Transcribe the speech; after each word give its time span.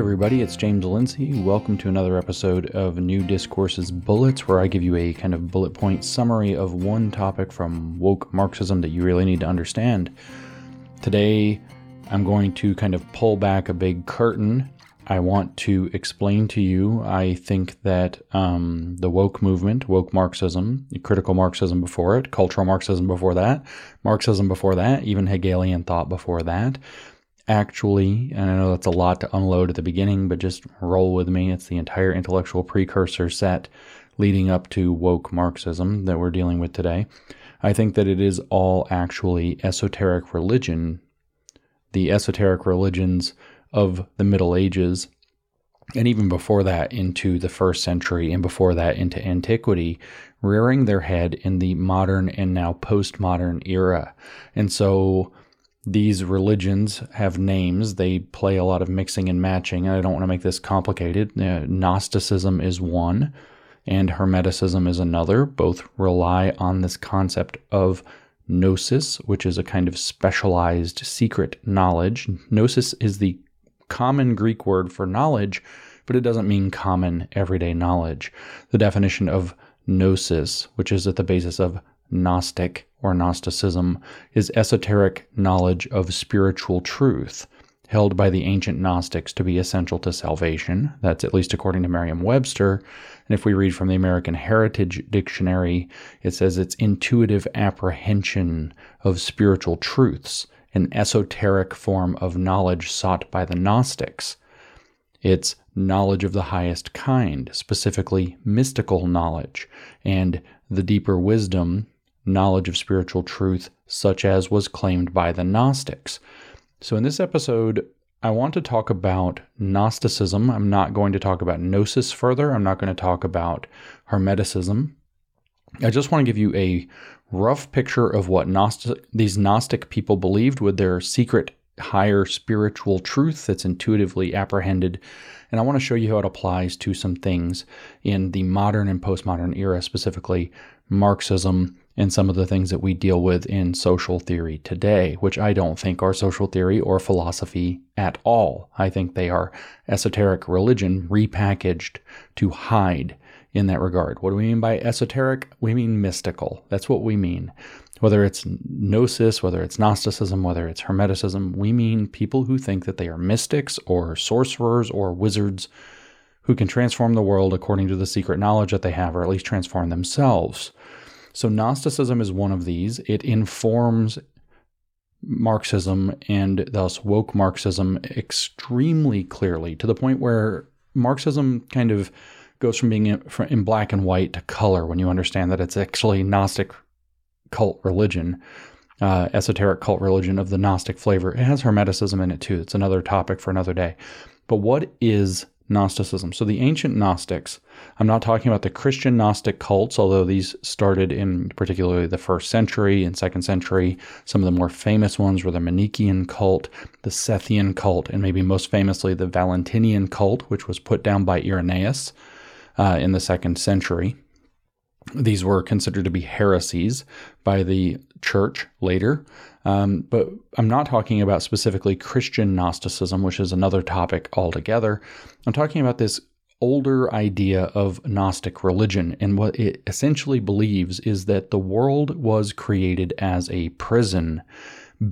everybody, 0.00 0.40
it's 0.40 0.56
James 0.56 0.82
Lindsay. 0.82 1.42
Welcome 1.42 1.76
to 1.76 1.88
another 1.90 2.16
episode 2.16 2.70
of 2.70 2.96
New 2.96 3.22
Discourses 3.22 3.90
Bullets, 3.90 4.48
where 4.48 4.58
I 4.58 4.66
give 4.66 4.82
you 4.82 4.96
a 4.96 5.12
kind 5.12 5.34
of 5.34 5.50
bullet 5.50 5.74
point 5.74 6.06
summary 6.06 6.56
of 6.56 6.72
one 6.72 7.10
topic 7.10 7.52
from 7.52 7.98
woke 7.98 8.32
Marxism 8.32 8.80
that 8.80 8.88
you 8.88 9.02
really 9.02 9.26
need 9.26 9.40
to 9.40 9.46
understand. 9.46 10.10
Today, 11.02 11.60
I'm 12.10 12.24
going 12.24 12.54
to 12.54 12.74
kind 12.76 12.94
of 12.94 13.12
pull 13.12 13.36
back 13.36 13.68
a 13.68 13.74
big 13.74 14.06
curtain. 14.06 14.70
I 15.06 15.20
want 15.20 15.54
to 15.58 15.90
explain 15.92 16.48
to 16.48 16.62
you, 16.62 17.02
I 17.02 17.34
think 17.34 17.82
that 17.82 18.22
um, 18.32 18.96
the 19.00 19.10
woke 19.10 19.42
movement, 19.42 19.86
woke 19.86 20.14
Marxism, 20.14 20.86
critical 21.02 21.34
Marxism 21.34 21.82
before 21.82 22.16
it, 22.16 22.30
cultural 22.30 22.64
Marxism 22.64 23.06
before 23.06 23.34
that, 23.34 23.66
Marxism 24.02 24.48
before 24.48 24.76
that, 24.76 25.04
even 25.04 25.26
Hegelian 25.26 25.84
thought 25.84 26.08
before 26.08 26.42
that, 26.44 26.78
actually, 27.50 28.32
and 28.32 28.48
I 28.48 28.56
know 28.56 28.70
that's 28.70 28.86
a 28.86 28.90
lot 28.90 29.20
to 29.20 29.36
unload 29.36 29.70
at 29.70 29.76
the 29.76 29.82
beginning, 29.82 30.28
but 30.28 30.38
just 30.38 30.62
roll 30.80 31.12
with 31.12 31.28
me. 31.28 31.50
It's 31.50 31.66
the 31.66 31.78
entire 31.78 32.12
intellectual 32.12 32.62
precursor 32.62 33.28
set 33.28 33.68
leading 34.18 34.50
up 34.50 34.70
to 34.70 34.92
woke 34.92 35.32
Marxism 35.32 36.04
that 36.04 36.18
we're 36.18 36.30
dealing 36.30 36.60
with 36.60 36.72
today. 36.72 37.06
I 37.60 37.72
think 37.72 37.96
that 37.96 38.06
it 38.06 38.20
is 38.20 38.40
all 38.50 38.86
actually 38.88 39.58
esoteric 39.64 40.32
religion, 40.32 41.00
the 41.90 42.12
esoteric 42.12 42.66
religions 42.66 43.34
of 43.72 44.06
the 44.16 44.24
Middle 44.24 44.54
Ages, 44.54 45.08
and 45.96 46.06
even 46.06 46.28
before 46.28 46.62
that 46.62 46.92
into 46.92 47.40
the 47.40 47.48
first 47.48 47.82
century, 47.82 48.32
and 48.32 48.42
before 48.42 48.74
that 48.74 48.96
into 48.96 49.26
antiquity, 49.26 49.98
rearing 50.40 50.84
their 50.84 51.00
head 51.00 51.34
in 51.34 51.58
the 51.58 51.74
modern 51.74 52.28
and 52.28 52.54
now 52.54 52.74
postmodern 52.74 53.66
era. 53.66 54.14
And 54.54 54.72
so 54.72 55.32
these 55.86 56.24
religions 56.24 57.02
have 57.14 57.38
names. 57.38 57.94
They 57.94 58.18
play 58.18 58.56
a 58.56 58.64
lot 58.64 58.82
of 58.82 58.88
mixing 58.88 59.28
and 59.28 59.40
matching. 59.40 59.86
And 59.86 59.96
I 59.96 60.00
don't 60.00 60.12
want 60.12 60.22
to 60.22 60.28
make 60.28 60.42
this 60.42 60.58
complicated. 60.58 61.40
Uh, 61.40 61.60
Gnosticism 61.66 62.60
is 62.60 62.80
one, 62.80 63.32
and 63.86 64.10
Hermeticism 64.10 64.86
is 64.86 64.98
another. 64.98 65.46
Both 65.46 65.88
rely 65.96 66.52
on 66.58 66.82
this 66.82 66.96
concept 66.96 67.56
of 67.72 68.02
gnosis, 68.46 69.16
which 69.20 69.46
is 69.46 69.56
a 69.56 69.62
kind 69.62 69.88
of 69.88 69.96
specialized 69.96 70.98
secret 71.06 71.56
knowledge. 71.66 72.28
Gnosis 72.50 72.94
is 72.94 73.18
the 73.18 73.38
common 73.88 74.34
Greek 74.34 74.66
word 74.66 74.92
for 74.92 75.06
knowledge, 75.06 75.62
but 76.04 76.16
it 76.16 76.20
doesn't 76.20 76.48
mean 76.48 76.70
common 76.70 77.26
everyday 77.32 77.72
knowledge. 77.72 78.32
The 78.70 78.78
definition 78.78 79.28
of 79.28 79.54
gnosis, 79.86 80.68
which 80.74 80.92
is 80.92 81.06
at 81.06 81.16
the 81.16 81.24
basis 81.24 81.58
of 81.58 81.80
Gnostic 82.10 82.89
or 83.02 83.14
Gnosticism 83.14 83.98
is 84.34 84.52
esoteric 84.54 85.28
knowledge 85.36 85.86
of 85.88 86.14
spiritual 86.14 86.80
truth, 86.80 87.46
held 87.88 88.16
by 88.16 88.30
the 88.30 88.44
ancient 88.44 88.78
Gnostics 88.78 89.32
to 89.32 89.44
be 89.44 89.58
essential 89.58 89.98
to 90.00 90.12
salvation. 90.12 90.92
That's 91.00 91.24
at 91.24 91.34
least 91.34 91.52
according 91.52 91.82
to 91.82 91.88
Merriam 91.88 92.22
Webster. 92.22 92.82
And 93.28 93.34
if 93.34 93.44
we 93.44 93.54
read 93.54 93.74
from 93.74 93.88
the 93.88 93.94
American 93.94 94.34
Heritage 94.34 95.04
Dictionary, 95.10 95.88
it 96.22 96.32
says 96.32 96.58
it's 96.58 96.74
intuitive 96.76 97.48
apprehension 97.54 98.74
of 99.02 99.20
spiritual 99.20 99.76
truths, 99.76 100.46
an 100.74 100.88
esoteric 100.92 101.74
form 101.74 102.16
of 102.20 102.36
knowledge 102.36 102.90
sought 102.90 103.30
by 103.30 103.44
the 103.44 103.56
Gnostics. 103.56 104.36
It's 105.22 105.56
knowledge 105.74 106.24
of 106.24 106.32
the 106.32 106.42
highest 106.42 106.92
kind, 106.92 107.50
specifically 107.52 108.36
mystical 108.44 109.06
knowledge, 109.06 109.68
and 110.04 110.40
the 110.70 110.82
deeper 110.82 111.18
wisdom 111.18 111.86
knowledge 112.30 112.68
of 112.68 112.76
spiritual 112.76 113.22
truth, 113.22 113.70
such 113.86 114.24
as 114.24 114.50
was 114.50 114.68
claimed 114.68 115.12
by 115.12 115.32
the 115.32 115.44
Gnostics. 115.44 116.20
So, 116.80 116.96
in 116.96 117.02
this 117.02 117.20
episode, 117.20 117.86
I 118.22 118.30
want 118.30 118.54
to 118.54 118.60
talk 118.60 118.90
about 118.90 119.40
Gnosticism. 119.58 120.50
I'm 120.50 120.68
not 120.68 120.94
going 120.94 121.12
to 121.12 121.18
talk 121.18 121.42
about 121.42 121.60
Gnosis 121.60 122.12
further. 122.12 122.52
I'm 122.52 122.62
not 122.62 122.78
going 122.78 122.94
to 122.94 123.00
talk 123.00 123.24
about 123.24 123.66
Hermeticism. 124.10 124.92
I 125.82 125.90
just 125.90 126.10
want 126.10 126.24
to 126.24 126.26
give 126.28 126.38
you 126.38 126.54
a 126.54 126.86
rough 127.32 127.70
picture 127.72 128.08
of 128.08 128.28
what 128.28 128.48
Gnostic, 128.48 129.06
these 129.12 129.38
Gnostic 129.38 129.88
people 129.88 130.16
believed 130.16 130.60
with 130.60 130.76
their 130.76 131.00
secret 131.00 131.52
higher 131.78 132.26
spiritual 132.26 132.98
truth 132.98 133.46
that's 133.46 133.64
intuitively 133.64 134.34
apprehended. 134.34 135.00
And 135.50 135.58
I 135.58 135.64
want 135.64 135.76
to 135.76 135.84
show 135.84 135.94
you 135.94 136.10
how 136.10 136.18
it 136.18 136.24
applies 136.24 136.76
to 136.78 136.94
some 136.94 137.16
things 137.16 137.64
in 138.02 138.32
the 138.32 138.42
modern 138.42 138.88
and 138.88 139.00
postmodern 139.00 139.56
era, 139.56 139.82
specifically 139.82 140.52
Marxism 140.88 141.76
and 141.96 142.12
some 142.12 142.30
of 142.30 142.36
the 142.36 142.46
things 142.46 142.70
that 142.70 142.82
we 142.82 142.94
deal 142.94 143.22
with 143.22 143.46
in 143.46 143.74
social 143.74 144.20
theory 144.20 144.58
today, 144.58 145.14
which 145.14 145.38
I 145.38 145.52
don't 145.52 145.78
think 145.78 146.02
are 146.02 146.14
social 146.14 146.46
theory 146.46 146.80
or 146.80 146.98
philosophy 146.98 147.80
at 147.96 148.18
all. 148.24 148.70
I 148.78 148.90
think 148.90 149.14
they 149.14 149.28
are 149.28 149.52
esoteric 149.88 150.48
religion 150.48 151.08
repackaged 151.08 151.98
to 152.36 152.50
hide 152.50 153.16
in 153.52 153.66
that 153.66 153.80
regard. 153.80 154.22
What 154.22 154.30
do 154.30 154.36
we 154.36 154.46
mean 154.46 154.60
by 154.60 154.78
esoteric? 154.78 155.48
We 155.60 155.74
mean 155.74 156.00
mystical. 156.00 156.64
That's 156.68 156.88
what 156.88 157.02
we 157.02 157.16
mean. 157.16 157.52
Whether 157.98 158.24
it's 158.24 158.46
gnosis, 158.46 159.42
whether 159.42 159.62
it's 159.62 159.78
Gnosticism, 159.78 160.42
whether 160.42 160.66
it's 160.68 160.82
Hermeticism, 160.82 161.54
we 161.54 161.72
mean 161.72 162.06
people 162.06 162.44
who 162.44 162.56
think 162.56 162.86
that 162.86 162.96
they 162.96 163.08
are 163.08 163.18
mystics 163.18 163.78
or 163.84 164.16
sorcerers 164.16 164.90
or 164.90 165.12
wizards 165.12 165.68
who 166.42 166.54
can 166.54 166.66
transform 166.66 167.12
the 167.12 167.22
world 167.22 167.52
according 167.52 167.88
to 167.88 167.96
the 167.96 168.06
secret 168.06 168.38
knowledge 168.38 168.70
that 168.70 168.80
they 168.80 168.92
have, 168.92 169.14
or 169.14 169.22
at 169.22 169.28
least 169.28 169.44
transform 169.44 169.90
themselves. 169.90 170.72
So, 171.32 171.48
Gnosticism 171.48 172.20
is 172.20 172.32
one 172.32 172.52
of 172.52 172.64
these. 172.64 172.98
It 173.00 173.22
informs 173.24 174.18
Marxism 175.22 176.14
and 176.28 176.68
thus 176.72 177.04
woke 177.04 177.34
Marxism 177.34 177.98
extremely 178.04 179.24
clearly 179.24 179.76
to 179.76 179.86
the 179.86 179.94
point 179.94 180.18
where 180.18 180.66
Marxism 180.94 181.60
kind 181.72 181.90
of 181.90 182.10
goes 182.58 182.76
from 182.76 182.90
being 182.90 183.06
in 183.06 183.64
black 183.64 183.92
and 183.92 184.04
white 184.04 184.32
to 184.34 184.40
color 184.42 184.86
when 184.86 184.98
you 184.98 185.08
understand 185.08 185.50
that 185.50 185.60
it's 185.60 185.76
actually 185.76 186.22
Gnostic 186.22 186.72
cult 187.50 187.80
religion, 187.82 188.40
uh, 189.00 189.28
esoteric 189.32 189.80
cult 189.80 190.00
religion 190.00 190.38
of 190.38 190.50
the 190.50 190.58
Gnostic 190.58 190.98
flavor. 190.98 191.32
It 191.32 191.38
has 191.38 191.62
Hermeticism 191.62 192.22
in 192.22 192.30
it 192.30 192.40
too. 192.40 192.60
It's 192.60 192.74
another 192.74 193.02
topic 193.02 193.40
for 193.40 193.50
another 193.50 193.74
day. 193.74 193.96
But 194.46 194.56
what 194.56 194.92
is 195.00 195.46
Gnosticism. 195.70 196.32
So 196.32 196.44
the 196.44 196.60
ancient 196.60 196.96
Gnostics, 196.96 197.60
I'm 197.98 198.06
not 198.06 198.22
talking 198.22 198.48
about 198.48 198.62
the 198.62 198.70
Christian 198.70 199.16
Gnostic 199.16 199.60
cults, 199.60 199.98
although 199.98 200.24
these 200.24 200.56
started 200.62 201.12
in 201.12 201.50
particularly 201.50 202.06
the 202.06 202.18
first 202.18 202.50
century 202.50 203.04
and 203.04 203.16
second 203.16 203.42
century. 203.42 203.96
Some 204.24 204.42
of 204.42 204.46
the 204.46 204.58
more 204.58 204.68
famous 204.68 205.18
ones 205.18 205.44
were 205.44 205.50
the 205.50 205.60
Manichaean 205.60 206.26
cult, 206.26 206.68
the 207.02 207.10
Sethian 207.10 207.74
cult, 207.74 208.10
and 208.10 208.20
maybe 208.20 208.42
most 208.42 208.70
famously 208.70 209.14
the 209.14 209.26
Valentinian 209.26 210.08
cult, 210.08 210.42
which 210.42 210.66
was 210.66 210.78
put 210.78 211.02
down 211.02 211.24
by 211.24 211.40
Irenaeus 211.40 212.12
uh, 212.76 212.98
in 213.00 213.12
the 213.12 213.20
second 213.20 213.56
century. 213.56 214.16
These 215.14 215.44
were 215.44 215.62
considered 215.62 216.04
to 216.04 216.10
be 216.10 216.20
heresies 216.20 217.04
by 217.44 217.62
the 217.62 217.98
church 218.22 218.66
later. 218.80 219.24
Um, 219.64 220.02
but 220.02 220.28
I'm 220.56 220.68
not 220.68 220.86
talking 220.86 221.20
about 221.20 221.42
specifically 221.42 221.96
Christian 221.96 222.54
Gnosticism, 222.54 223.22
which 223.22 223.40
is 223.40 223.52
another 223.52 223.82
topic 223.82 224.28
altogether. 224.34 225.00
I'm 225.46 225.52
talking 225.52 225.80
about 225.80 225.98
this 225.98 226.20
older 226.60 227.12
idea 227.14 227.64
of 227.74 228.06
Gnostic 228.06 228.62
religion. 228.62 229.16
And 229.20 229.38
what 229.38 229.58
it 229.58 229.82
essentially 229.86 230.40
believes 230.40 231.00
is 231.00 231.24
that 231.24 231.50
the 231.50 231.58
world 231.58 232.16
was 232.16 232.52
created 232.52 233.14
as 233.18 233.50
a 233.50 233.70
prison. 233.70 234.42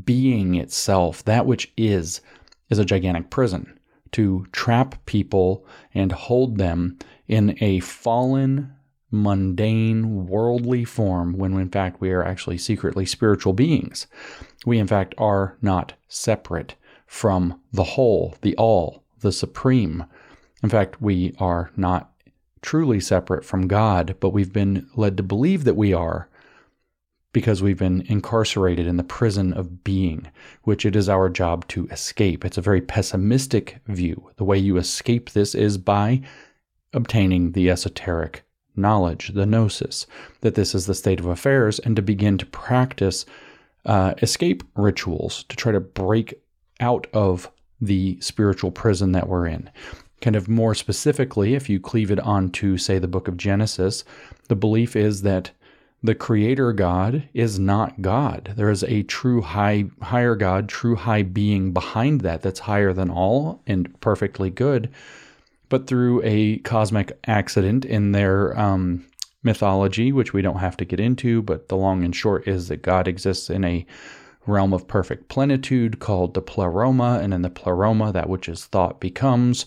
Being 0.04 0.54
itself, 0.54 1.24
that 1.24 1.46
which 1.46 1.72
is, 1.76 2.20
is 2.68 2.78
a 2.78 2.84
gigantic 2.84 3.30
prison 3.30 3.78
to 4.12 4.46
trap 4.52 4.94
people 5.06 5.66
and 5.94 6.12
hold 6.12 6.58
them 6.58 6.98
in 7.26 7.56
a 7.62 7.80
fallen, 7.80 8.72
mundane, 9.10 10.26
worldly 10.26 10.84
form 10.84 11.32
when 11.32 11.54
in 11.54 11.68
fact 11.68 12.00
we 12.00 12.10
are 12.10 12.24
actually 12.24 12.58
secretly 12.58 13.06
spiritual 13.06 13.52
beings. 13.52 14.06
We 14.66 14.78
in 14.78 14.86
fact 14.86 15.14
are 15.18 15.56
not 15.62 15.94
separate 16.08 16.74
from 17.06 17.60
the 17.72 17.84
whole, 17.84 18.36
the 18.42 18.54
all, 18.56 19.02
the 19.20 19.32
supreme. 19.32 20.04
In 20.62 20.68
fact, 20.68 21.00
we 21.00 21.34
are 21.38 21.70
not 21.76 22.12
truly 22.60 23.00
separate 23.00 23.44
from 23.44 23.66
God, 23.66 24.16
but 24.20 24.30
we've 24.30 24.52
been 24.52 24.88
led 24.94 25.16
to 25.16 25.22
believe 25.22 25.64
that 25.64 25.76
we 25.76 25.92
are 25.92 26.28
because 27.32 27.62
we've 27.62 27.78
been 27.78 28.02
incarcerated 28.06 28.86
in 28.86 28.96
the 28.96 29.04
prison 29.04 29.52
of 29.52 29.84
being, 29.84 30.26
which 30.62 30.84
it 30.84 30.96
is 30.96 31.08
our 31.08 31.28
job 31.28 31.66
to 31.68 31.86
escape. 31.88 32.44
It's 32.44 32.58
a 32.58 32.62
very 32.62 32.80
pessimistic 32.80 33.78
view. 33.86 34.30
The 34.36 34.44
way 34.44 34.58
you 34.58 34.76
escape 34.76 35.30
this 35.30 35.54
is 35.54 35.78
by 35.78 36.22
obtaining 36.92 37.52
the 37.52 37.70
esoteric 37.70 38.44
knowledge, 38.78 39.28
the 39.34 39.46
gnosis, 39.46 40.06
that 40.40 40.54
this 40.54 40.74
is 40.74 40.86
the 40.86 40.94
state 40.94 41.20
of 41.20 41.26
affairs, 41.26 41.78
and 41.80 41.96
to 41.96 42.02
begin 42.02 42.38
to 42.38 42.46
practice 42.46 43.26
uh, 43.84 44.14
escape 44.22 44.62
rituals 44.76 45.44
to 45.44 45.56
try 45.56 45.72
to 45.72 45.80
break 45.80 46.34
out 46.80 47.06
of 47.12 47.50
the 47.80 48.18
spiritual 48.20 48.70
prison 48.70 49.12
that 49.12 49.28
we're 49.28 49.46
in. 49.46 49.70
Kind 50.20 50.36
of 50.36 50.48
more 50.48 50.74
specifically, 50.74 51.54
if 51.54 51.68
you 51.68 51.78
cleave 51.78 52.10
it 52.10 52.20
onto, 52.20 52.76
say, 52.76 52.98
the 52.98 53.08
book 53.08 53.28
of 53.28 53.36
Genesis, 53.36 54.04
the 54.48 54.56
belief 54.56 54.96
is 54.96 55.22
that 55.22 55.52
the 56.02 56.14
creator 56.14 56.72
God 56.72 57.28
is 57.34 57.58
not 57.58 58.02
God. 58.02 58.54
There 58.56 58.70
is 58.70 58.84
a 58.84 59.02
true 59.04 59.42
high, 59.42 59.86
higher 60.00 60.36
God, 60.36 60.68
true 60.68 60.94
high 60.94 61.22
being 61.22 61.72
behind 61.72 62.20
that 62.20 62.42
that's 62.42 62.60
higher 62.60 62.92
than 62.92 63.10
all 63.10 63.62
and 63.66 64.00
perfectly 64.00 64.50
good. 64.50 64.90
But 65.68 65.86
through 65.86 66.22
a 66.24 66.58
cosmic 66.58 67.18
accident 67.26 67.84
in 67.84 68.12
their 68.12 68.58
um, 68.58 69.06
mythology, 69.42 70.12
which 70.12 70.32
we 70.32 70.42
don't 70.42 70.58
have 70.58 70.76
to 70.78 70.84
get 70.84 71.00
into, 71.00 71.42
but 71.42 71.68
the 71.68 71.76
long 71.76 72.04
and 72.04 72.14
short 72.14 72.48
is 72.48 72.68
that 72.68 72.82
God 72.82 73.06
exists 73.06 73.50
in 73.50 73.64
a 73.64 73.86
realm 74.46 74.72
of 74.72 74.88
perfect 74.88 75.28
plenitude 75.28 75.98
called 75.98 76.34
the 76.34 76.42
pleroma, 76.42 77.20
and 77.22 77.34
in 77.34 77.42
the 77.42 77.50
pleroma, 77.50 78.12
that 78.12 78.28
which 78.28 78.48
is 78.48 78.64
thought 78.64 79.00
becomes 79.00 79.66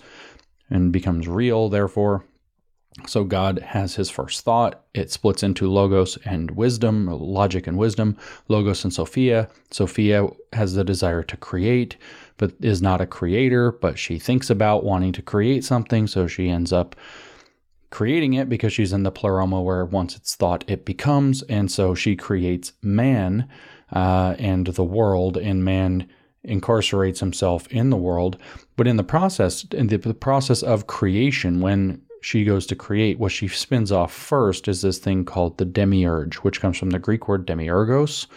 and 0.69 0.91
becomes 0.91 1.27
real, 1.27 1.69
therefore. 1.69 2.25
So 3.07 3.23
God 3.23 3.59
has 3.59 3.95
his 3.95 4.09
first 4.09 4.43
thought. 4.43 4.83
It 4.93 5.11
splits 5.11 5.43
into 5.43 5.71
logos 5.71 6.17
and 6.25 6.51
wisdom, 6.51 7.07
logic 7.07 7.65
and 7.65 7.77
wisdom, 7.77 8.17
logos 8.49 8.83
and 8.83 8.93
Sophia. 8.93 9.49
Sophia 9.71 10.27
has 10.53 10.73
the 10.73 10.83
desire 10.83 11.23
to 11.23 11.37
create, 11.37 11.95
but 12.37 12.53
is 12.59 12.81
not 12.81 13.01
a 13.01 13.07
creator, 13.07 13.71
but 13.71 13.97
she 13.97 14.19
thinks 14.19 14.49
about 14.49 14.83
wanting 14.83 15.13
to 15.13 15.21
create 15.21 15.63
something, 15.63 16.05
so 16.05 16.27
she 16.27 16.49
ends 16.49 16.73
up 16.73 16.95
creating 17.91 18.33
it 18.33 18.49
because 18.49 18.73
she's 18.73 18.93
in 18.93 19.03
the 19.03 19.11
pleroma 19.11 19.61
where 19.61 19.85
once 19.85 20.15
it's 20.15 20.35
thought 20.35 20.63
it 20.67 20.85
becomes, 20.85 21.43
and 21.43 21.71
so 21.71 21.95
she 21.95 22.15
creates 22.15 22.73
man 22.81 23.47
uh, 23.93 24.35
and 24.37 24.67
the 24.67 24.83
world, 24.83 25.37
and 25.37 25.63
man 25.63 26.07
incarcerates 26.45 27.19
himself 27.19 27.67
in 27.67 27.89
the 27.89 27.97
world. 27.97 28.37
But 28.75 28.87
in 28.87 28.97
the 28.97 29.03
process, 29.03 29.63
in 29.71 29.87
the, 29.87 29.97
the 29.97 30.13
process 30.13 30.61
of 30.61 30.87
creation, 30.87 31.61
when 31.61 32.01
she 32.21 32.43
goes 32.43 32.65
to 32.67 32.75
create, 32.75 33.19
what 33.19 33.31
she 33.31 33.47
spins 33.47 33.91
off 33.91 34.13
first 34.13 34.67
is 34.67 34.81
this 34.81 34.99
thing 34.99 35.25
called 35.25 35.57
the 35.57 35.65
demiurge, 35.65 36.35
which 36.37 36.61
comes 36.61 36.77
from 36.77 36.91
the 36.91 36.99
Greek 36.99 37.27
word 37.27 37.47
demiurgos. 37.47 38.27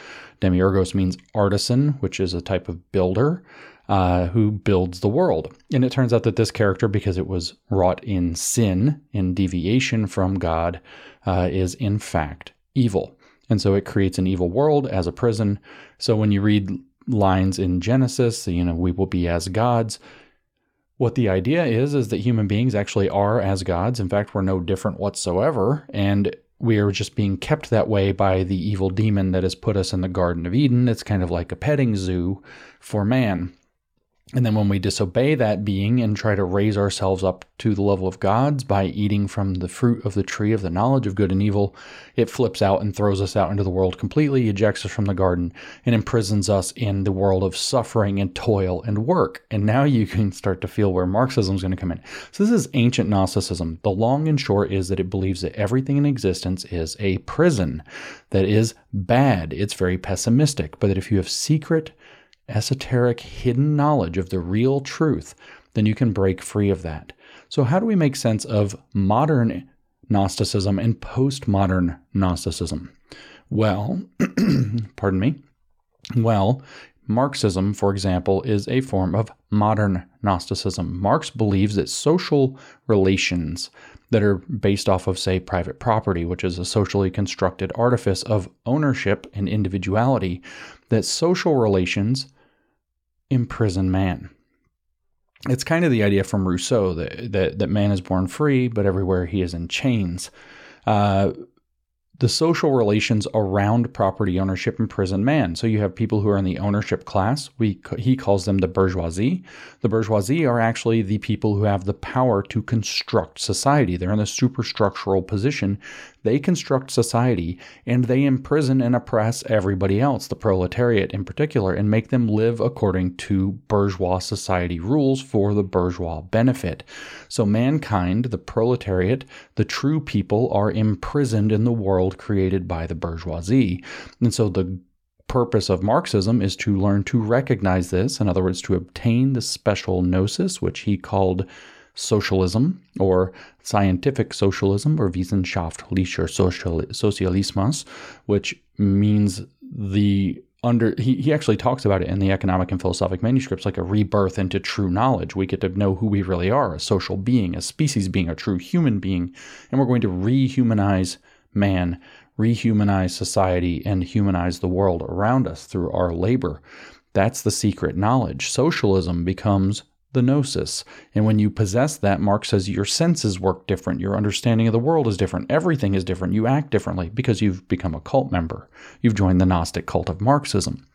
Demiurgos 0.41 0.95
means 0.95 1.19
artisan, 1.35 1.91
which 2.01 2.19
is 2.19 2.35
a 2.35 2.41
type 2.41 2.69
of 2.69 2.93
builder 2.93 3.45
uh, 3.89 4.27
who 4.29 4.51
builds 4.51 5.01
the 5.01 5.09
world. 5.09 5.55
And 5.73 5.85
it 5.85 5.93
turns 5.93 6.13
out 6.13 6.23
that 6.23 6.37
this 6.37 6.51
character, 6.51 6.89
because 6.89 7.19
it 7.19 7.27
was 7.27 7.55
wrought 7.71 8.03
in 8.03 8.35
sin, 8.35 9.01
in 9.13 9.35
deviation 9.35 10.07
from 10.07 10.39
God, 10.39 10.81
uh, 11.27 11.49
is 11.53 11.75
in 11.75 11.99
fact 11.99 12.53
evil. 12.75 13.17
And 13.51 13.61
so 13.61 13.75
it 13.75 13.85
creates 13.85 14.19
an 14.19 14.27
evil 14.27 14.49
world 14.49 14.87
as 14.87 15.07
a 15.07 15.13
prison. 15.13 15.59
So 15.99 16.17
when 16.17 16.33
you 16.33 16.41
read 16.41 16.71
lines 17.07 17.59
in 17.59 17.83
Genesis, 17.83 18.49
you 18.49 18.65
know, 18.65 18.75
we 18.75 18.93
will 18.93 19.07
be 19.07 19.29
as 19.29 19.49
gods. 19.49 19.99
What 20.96 21.17
the 21.17 21.29
idea 21.29 21.64
is, 21.64 21.94
is 21.94 22.08
that 22.08 22.19
human 22.19 22.46
beings 22.46 22.75
actually 22.75 23.08
are 23.08 23.41
as 23.41 23.62
gods. 23.62 23.99
In 23.99 24.08
fact, 24.08 24.35
we're 24.35 24.43
no 24.43 24.61
different 24.61 25.00
whatsoever. 25.00 25.87
And 25.93 26.35
we 26.58 26.79
are 26.79 26.93
just 26.93 27.17
being 27.17 27.37
kept 27.37 27.70
that 27.70 27.88
way 27.88 28.12
by 28.12 28.44
the 28.44 28.56
evil 28.56 28.91
demon 28.91 29.32
that 29.32 29.43
has 29.43 29.55
put 29.55 29.76
us 29.76 29.93
in 29.93 30.00
the 30.00 30.08
Garden 30.08 30.46
of 30.46 30.55
Eden. 30.55 30.88
It's 30.88 31.02
kind 31.02 31.23
of 31.23 31.31
like 31.31 31.50
a 31.50 31.56
petting 31.56 31.96
zoo 31.96 32.43
for 32.79 33.05
man. 33.05 33.52
And 34.32 34.44
then 34.44 34.55
when 34.55 34.71
we 34.71 34.79
disobey 34.79 35.35
that 35.35 35.67
being 35.67 36.00
and 36.00 36.17
try 36.17 36.35
to 36.35 36.44
raise 36.44 36.79
ourselves 36.79 37.23
up 37.23 37.44
to 37.59 37.75
the 37.75 37.82
level 37.82 38.09
of 38.09 38.21
gods 38.21 38.65
by 38.65 38.87
eating 38.87 39.29
from 39.29 39.55
the 39.55 39.69
fruit 39.69 40.03
of 40.06 40.15
the 40.15 40.23
tree 40.23 40.53
of 40.53 40.62
the 40.62 40.71
knowledge 40.71 41.06
of 41.06 41.15
good 41.15 41.31
and 41.31 41.43
evil, 41.43 41.76
it 42.17 42.31
flips 42.31 42.62
out 42.62 42.81
and 42.81 42.97
throws 42.97 43.21
us 43.21 43.37
out 43.37 43.50
into 43.50 43.62
the 43.62 43.69
world 43.69 43.99
completely, 43.99 44.49
ejects 44.49 44.87
us 44.87 44.91
from 44.91 45.05
the 45.05 45.12
garden, 45.12 45.53
and 45.85 45.94
imprisons 45.94 46.49
us 46.49 46.73
in 46.73 47.05
the 47.05 47.12
world 47.12 47.44
of 47.44 47.55
suffering 47.55 48.19
and 48.19 48.35
toil 48.35 48.82
and 48.85 49.06
work. 49.06 49.44
And 49.50 49.67
now 49.67 49.85
you 49.85 50.06
can 50.06 50.32
start 50.32 50.62
to 50.62 50.69
feel 50.69 50.91
where 50.91 51.06
Marxism 51.06 51.55
is 51.55 51.61
going 51.61 51.73
to 51.73 51.77
come 51.77 51.93
in. 51.93 52.00
So 52.32 52.44
this 52.44 52.53
is 52.53 52.69
ancient 52.73 53.11
Gnosticism. 53.11 53.81
The 53.82 53.91
long 53.91 54.27
and 54.27 54.41
short 54.41 54.73
is 54.73 54.88
that 54.88 55.00
it 55.00 55.11
believes 55.11 55.43
that 55.43 55.55
everything 55.55 55.99
in 55.99 56.06
existence 56.06 56.65
is 56.65 56.97
a 56.99 57.19
prison 57.19 57.82
that 58.31 58.47
is 58.47 58.75
bad. 58.91 59.53
It's 59.53 59.75
very 59.75 59.99
pessimistic, 59.99 60.81
but 60.81 60.87
that 60.87 60.99
if 60.99 61.11
you 61.11 61.19
have 61.19 61.29
secret, 61.29 61.93
esoteric, 62.49 63.20
hidden 63.20 63.76
knowledge 63.76 64.19
of 64.19 64.31
the 64.31 64.38
real 64.38 64.81
truth, 64.81 65.35
then 65.75 65.87
you 65.87 65.94
can 65.94 66.12
break 66.12 66.41
free 66.41 66.70
of 66.70 66.82
that. 66.82 67.12
So, 67.49 67.64
how 67.64 67.79
do 67.79 67.87
we 67.87 67.96
make 67.96 68.17
sense 68.17 68.44
of 68.44 68.76
modern 68.93 69.69
Gnosticism 70.08 70.79
and 70.79 71.00
postmodern 71.00 71.99
Gnosticism? 72.12 72.91
Well, 73.50 74.02
pardon 74.96 75.20
me. 75.20 75.37
Well, 76.17 76.62
Marxism, 77.06 77.75
for 77.75 77.91
example, 77.91 78.43
is 78.43 78.67
a 78.69 78.81
form 78.81 79.14
of 79.14 79.31
modern 79.50 80.05
Gnosticism. 80.23 81.00
Marx 81.00 81.31
believes 81.31 81.75
that 81.75 81.88
social 81.88 82.58
relations 82.87 83.70
that 84.11 84.23
are 84.23 84.37
based 84.37 84.88
off 84.88 85.06
of, 85.06 85.19
say, 85.19 85.41
private 85.41 85.81
property, 85.81 86.25
which 86.25 86.44
is 86.44 86.58
a 86.58 86.64
socially 86.64 87.11
constructed 87.11 87.73
artifice 87.75 88.23
of 88.23 88.49
ownership 88.64 89.26
and 89.35 89.49
individuality, 89.49 90.43
that 90.88 91.05
social 91.05 91.56
relations 91.56 92.26
imprison 93.35 93.91
man. 93.91 94.31
It's 95.49 95.65
kind 95.65 95.85
of 95.85 95.91
the 95.91 96.03
idea 96.03 96.25
from 96.25 96.49
Rousseau 96.49 96.95
that, 96.95 97.33
that, 97.33 97.59
that 97.59 97.69
man 97.69 97.91
is 97.91 98.01
born 98.01 98.29
free, 98.29 98.69
but 98.69 98.87
everywhere 98.87 99.27
he 99.27 99.43
is 99.43 99.53
in 99.53 99.69
chains. 99.69 100.31
Uh, 100.87 101.33
the 102.19 102.29
social 102.29 102.71
relations 102.71 103.27
around 103.35 103.93
property 103.93 104.39
ownership 104.39 104.79
imprison 104.79 105.25
man. 105.25 105.57
So 105.57 105.67
you 105.67 105.81
have 105.81 105.95
people 105.95 106.21
who 106.21 106.29
are 106.29 106.39
in 106.39 106.45
the 106.45 106.59
ownership 106.59 107.05
class. 107.05 107.51
We 107.59 107.81
he 107.99 108.17
calls 108.17 108.45
them 108.45 108.59
the 108.59 108.69
bourgeoisie. 108.69 109.43
The 109.81 109.89
bourgeoisie 109.89 110.47
are 110.47 110.61
actually 110.61 111.03
the 111.03 111.19
people 111.19 111.57
who 111.57 111.65
have 111.65 111.85
the 111.85 111.95
power 111.95 112.43
to 112.45 112.63
construct 112.63 113.41
society. 113.41 113.97
They're 113.97 114.13
in 114.13 114.19
the 114.19 114.25
superstructural 114.25 115.27
position. 115.27 115.79
They 116.25 116.41
construct 116.41 116.91
society 116.91 117.59
and 117.87 118.05
they 118.05 118.25
imprison 118.25 118.81
and 118.81 118.97
oppress 118.97 119.44
everybody 119.47 120.00
else, 120.00 120.26
the 120.26 120.35
proletariat 120.35 121.12
in 121.12 121.25
particular, 121.25 121.73
and 121.73 121.88
make 121.88 122.09
them 122.09 122.26
live 122.26 122.59
according 122.61 123.17
to 123.19 123.53
bourgeois 123.69 124.19
society 124.19 124.81
rules 124.81 125.23
for 125.23 125.55
the 125.55 125.62
bourgeois 125.62 126.23
benefit. 126.23 126.82
So 127.29 127.47
mankind, 127.47 128.26
the 128.26 128.38
proletariat, 128.38 129.25
the 129.55 129.65
true 129.65 130.00
people 130.00 130.50
are 130.53 130.71
imprisoned 130.71 131.53
in 131.53 131.65
the 131.65 131.73
world 131.73 132.19
created 132.19 132.67
by 132.67 132.87
the 132.87 132.94
bourgeoisie. 132.94 133.85
And 134.20 134.35
so 134.35 134.49
the 134.49 134.81
purpose 135.27 135.69
of 135.69 135.82
Marxism 135.82 136.41
is 136.41 136.55
to 136.56 136.77
learn 136.77 137.03
to 137.05 137.20
recognize 137.20 137.91
this, 137.91 138.20
in 138.20 138.29
other 138.29 138.43
words, 138.43 138.62
to 138.62 138.75
obtain 138.75 139.32
the 139.32 139.41
special 139.41 140.03
gnosis, 140.03 140.62
which 140.62 140.81
he 140.81 140.97
called 140.97 141.47
socialism 141.94 142.82
or 142.99 143.32
scientific 143.62 144.35
socialism 144.35 145.00
or 145.00 145.11
wissenschaftlicher 145.11 146.29
Sozialismus, 146.91 147.84
which 148.27 148.60
means 148.79 149.43
the 149.63 150.43
under 150.63 150.94
he, 150.98 151.17
he 151.17 151.32
actually 151.32 151.58
talks 151.58 151.84
about 151.84 152.01
it 152.01 152.08
in 152.08 152.20
the 152.20 152.32
economic 152.32 152.72
and 152.72 152.81
philosophic 152.81 153.22
manuscripts 153.22 153.67
like 153.67 153.77
a 153.77 153.82
rebirth 153.82 154.39
into 154.39 154.58
true 154.58 154.91
knowledge. 154.91 155.36
We 155.36 155.46
get 155.46 155.60
to 155.60 155.69
know 155.69 155.94
who 155.94 156.06
we 156.06 156.22
really 156.22 156.51
are 156.51 156.74
a 156.74 156.81
social 156.81 157.17
being 157.17 157.55
a 157.55 157.60
species 157.60 158.08
being 158.08 158.31
a 158.31 158.34
true 158.34 158.56
human 158.56 158.98
being 158.98 159.34
and 159.70 159.79
we're 159.79 159.86
going 159.86 160.01
to 160.01 160.08
rehumanize 160.08 161.19
man 161.53 162.01
rehumanize 162.39 163.10
society 163.10 163.84
and 163.86 164.03
humanize 164.03 164.58
the 164.58 164.69
world 164.69 165.03
around 165.03 165.46
us 165.46 165.67
through 165.67 165.91
our 165.93 166.13
labor. 166.13 166.60
That's 167.13 167.43
the 167.43 167.51
secret 167.51 167.96
knowledge. 167.96 168.51
Socialism 168.51 169.24
becomes 169.24 169.84
the 170.15 170.23
gnosis. 170.23 170.85
And 171.15 171.25
when 171.25 171.39
you 171.39 171.51
possess 171.51 171.97
that, 171.99 172.21
Marx 172.21 172.49
says 172.49 172.69
your 172.69 172.85
senses 172.85 173.39
work 173.39 173.67
different, 173.67 174.01
your 174.01 174.17
understanding 174.17 174.67
of 174.67 174.73
the 174.73 174.79
world 174.79 175.06
is 175.06 175.17
different, 175.17 175.51
everything 175.51 175.94
is 175.94 176.05
different, 176.05 176.35
you 176.35 176.47
act 176.47 176.71
differently 176.71 177.11
because 177.11 177.43
you've 177.43 177.69
become 177.69 177.94
a 177.94 178.01
cult 178.01 178.33
member. 178.33 178.69
You've 179.03 179.15
joined 179.15 179.41
the 179.41 179.47
Gnostic 179.47 179.87
cult 179.87 180.09
of 180.09 180.21
Marxism. 180.21 180.87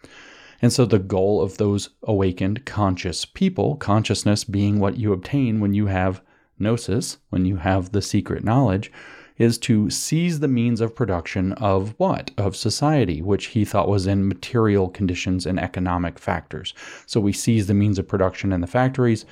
And 0.61 0.73
so 0.73 0.85
the 0.85 0.99
goal 0.99 1.41
of 1.41 1.57
those 1.57 1.89
awakened 2.03 2.65
conscious 2.65 3.23
people, 3.25 3.75
consciousness 3.75 4.43
being 4.43 4.79
what 4.79 4.97
you 4.97 5.13
obtain 5.13 5.59
when 5.59 5.73
you 5.73 5.85
have 5.85 6.21
gnosis, 6.57 7.17
when 7.29 7.45
you 7.45 7.57
have 7.57 7.91
the 7.91 8.01
secret 8.01 8.43
knowledge, 8.43 8.91
is 9.39 9.57
to 9.57 9.89
seize 9.89 10.39
the 10.39 10.47
means 10.47 10.81
of 10.81 10.95
production 10.95 11.53
of 11.53 11.95
what? 11.97 12.29
Of 12.37 12.55
society, 12.55 13.21
which 13.21 13.47
he 13.47 13.65
thought 13.65 13.89
was 13.89 14.05
in 14.05 14.27
material 14.27 14.89
conditions 14.89 15.45
and 15.45 15.59
economic 15.59 16.19
factors. 16.19 16.73
So 17.07 17.19
we 17.19 17.33
seize 17.33 17.65
the 17.65 17.73
means 17.73 17.97
of 17.97 18.07
production 18.07 18.53
in 18.53 18.61
the 18.61 18.67
factories. 18.67 19.25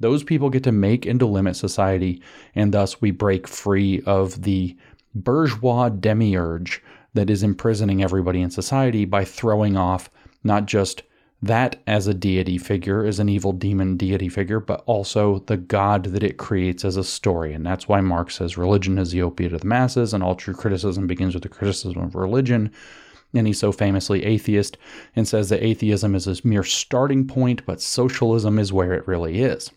Those 0.00 0.24
people 0.24 0.50
get 0.50 0.64
to 0.64 0.72
make 0.72 1.06
and 1.06 1.20
to 1.20 1.26
limit 1.26 1.56
society, 1.56 2.20
and 2.56 2.74
thus 2.74 3.00
we 3.00 3.12
break 3.12 3.46
free 3.46 4.02
of 4.04 4.42
the 4.42 4.76
bourgeois 5.14 5.88
demiurge 5.88 6.82
that 7.14 7.30
is 7.30 7.42
imprisoning 7.42 8.02
everybody 8.02 8.40
in 8.40 8.50
society 8.50 9.04
by 9.04 9.24
throwing 9.24 9.76
off 9.76 10.10
not 10.42 10.66
just 10.66 11.02
that 11.42 11.82
as 11.88 12.06
a 12.06 12.14
deity 12.14 12.56
figure 12.56 13.04
is 13.04 13.18
an 13.18 13.28
evil 13.28 13.52
demon 13.52 13.96
deity 13.96 14.28
figure, 14.28 14.60
but 14.60 14.82
also 14.86 15.40
the 15.46 15.56
God 15.56 16.04
that 16.04 16.22
it 16.22 16.36
creates 16.36 16.84
as 16.84 16.96
a 16.96 17.02
story. 17.02 17.52
And 17.52 17.66
that's 17.66 17.88
why 17.88 18.00
Marx 18.00 18.36
says 18.36 18.56
religion 18.56 18.96
is 18.96 19.10
the 19.10 19.22
opiate 19.22 19.52
of 19.52 19.62
the 19.62 19.66
masses, 19.66 20.14
and 20.14 20.22
all 20.22 20.36
true 20.36 20.54
criticism 20.54 21.08
begins 21.08 21.34
with 21.34 21.42
the 21.42 21.48
criticism 21.48 22.00
of 22.00 22.14
religion. 22.14 22.70
And 23.34 23.46
he's 23.46 23.58
so 23.58 23.72
famously 23.72 24.24
atheist 24.24 24.76
and 25.16 25.26
says 25.26 25.48
that 25.48 25.64
atheism 25.64 26.14
is 26.14 26.26
a 26.26 26.46
mere 26.46 26.62
starting 26.62 27.26
point, 27.26 27.66
but 27.66 27.80
socialism 27.80 28.58
is 28.58 28.72
where 28.72 28.92
it 28.92 29.08
really 29.08 29.42
is. 29.42 29.70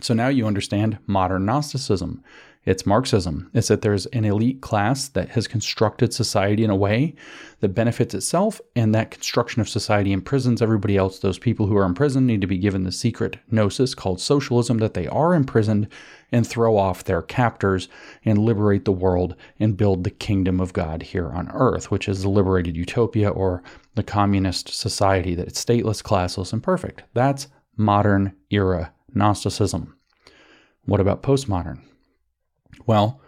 So 0.00 0.14
now 0.14 0.28
you 0.28 0.46
understand 0.46 0.98
modern 1.06 1.44
Gnosticism. 1.44 2.24
It's 2.64 2.86
Marxism. 2.86 3.50
It's 3.54 3.66
that 3.68 3.82
there's 3.82 4.06
an 4.06 4.24
elite 4.24 4.60
class 4.60 5.08
that 5.08 5.30
has 5.30 5.48
constructed 5.48 6.14
society 6.14 6.62
in 6.62 6.70
a 6.70 6.76
way 6.76 7.16
that 7.58 7.70
benefits 7.70 8.14
itself, 8.14 8.60
and 8.76 8.94
that 8.94 9.10
construction 9.10 9.60
of 9.60 9.68
society 9.68 10.12
imprisons 10.12 10.62
everybody 10.62 10.96
else. 10.96 11.18
Those 11.18 11.40
people 11.40 11.66
who 11.66 11.76
are 11.76 11.84
in 11.84 11.94
prison 11.94 12.24
need 12.24 12.40
to 12.40 12.46
be 12.46 12.58
given 12.58 12.84
the 12.84 12.92
secret 12.92 13.36
gnosis 13.50 13.96
called 13.96 14.20
socialism 14.20 14.78
that 14.78 14.94
they 14.94 15.08
are 15.08 15.34
imprisoned 15.34 15.88
and 16.30 16.46
throw 16.46 16.76
off 16.76 17.02
their 17.02 17.20
captors 17.20 17.88
and 18.24 18.38
liberate 18.38 18.84
the 18.84 18.92
world 18.92 19.34
and 19.58 19.76
build 19.76 20.04
the 20.04 20.10
kingdom 20.10 20.60
of 20.60 20.72
God 20.72 21.02
here 21.02 21.30
on 21.30 21.50
earth, 21.52 21.90
which 21.90 22.08
is 22.08 22.22
the 22.22 22.28
liberated 22.28 22.76
utopia 22.76 23.28
or 23.28 23.60
the 23.96 24.04
communist 24.04 24.68
society 24.68 25.34
that 25.34 25.48
is 25.48 25.54
stateless, 25.54 26.00
classless, 26.00 26.52
and 26.52 26.62
perfect. 26.62 27.02
That's 27.12 27.48
modern 27.76 28.34
era 28.50 28.92
Gnosticism. 29.14 29.96
What 30.84 31.00
about 31.00 31.24
postmodern? 31.24 31.80
Well, 32.86 33.20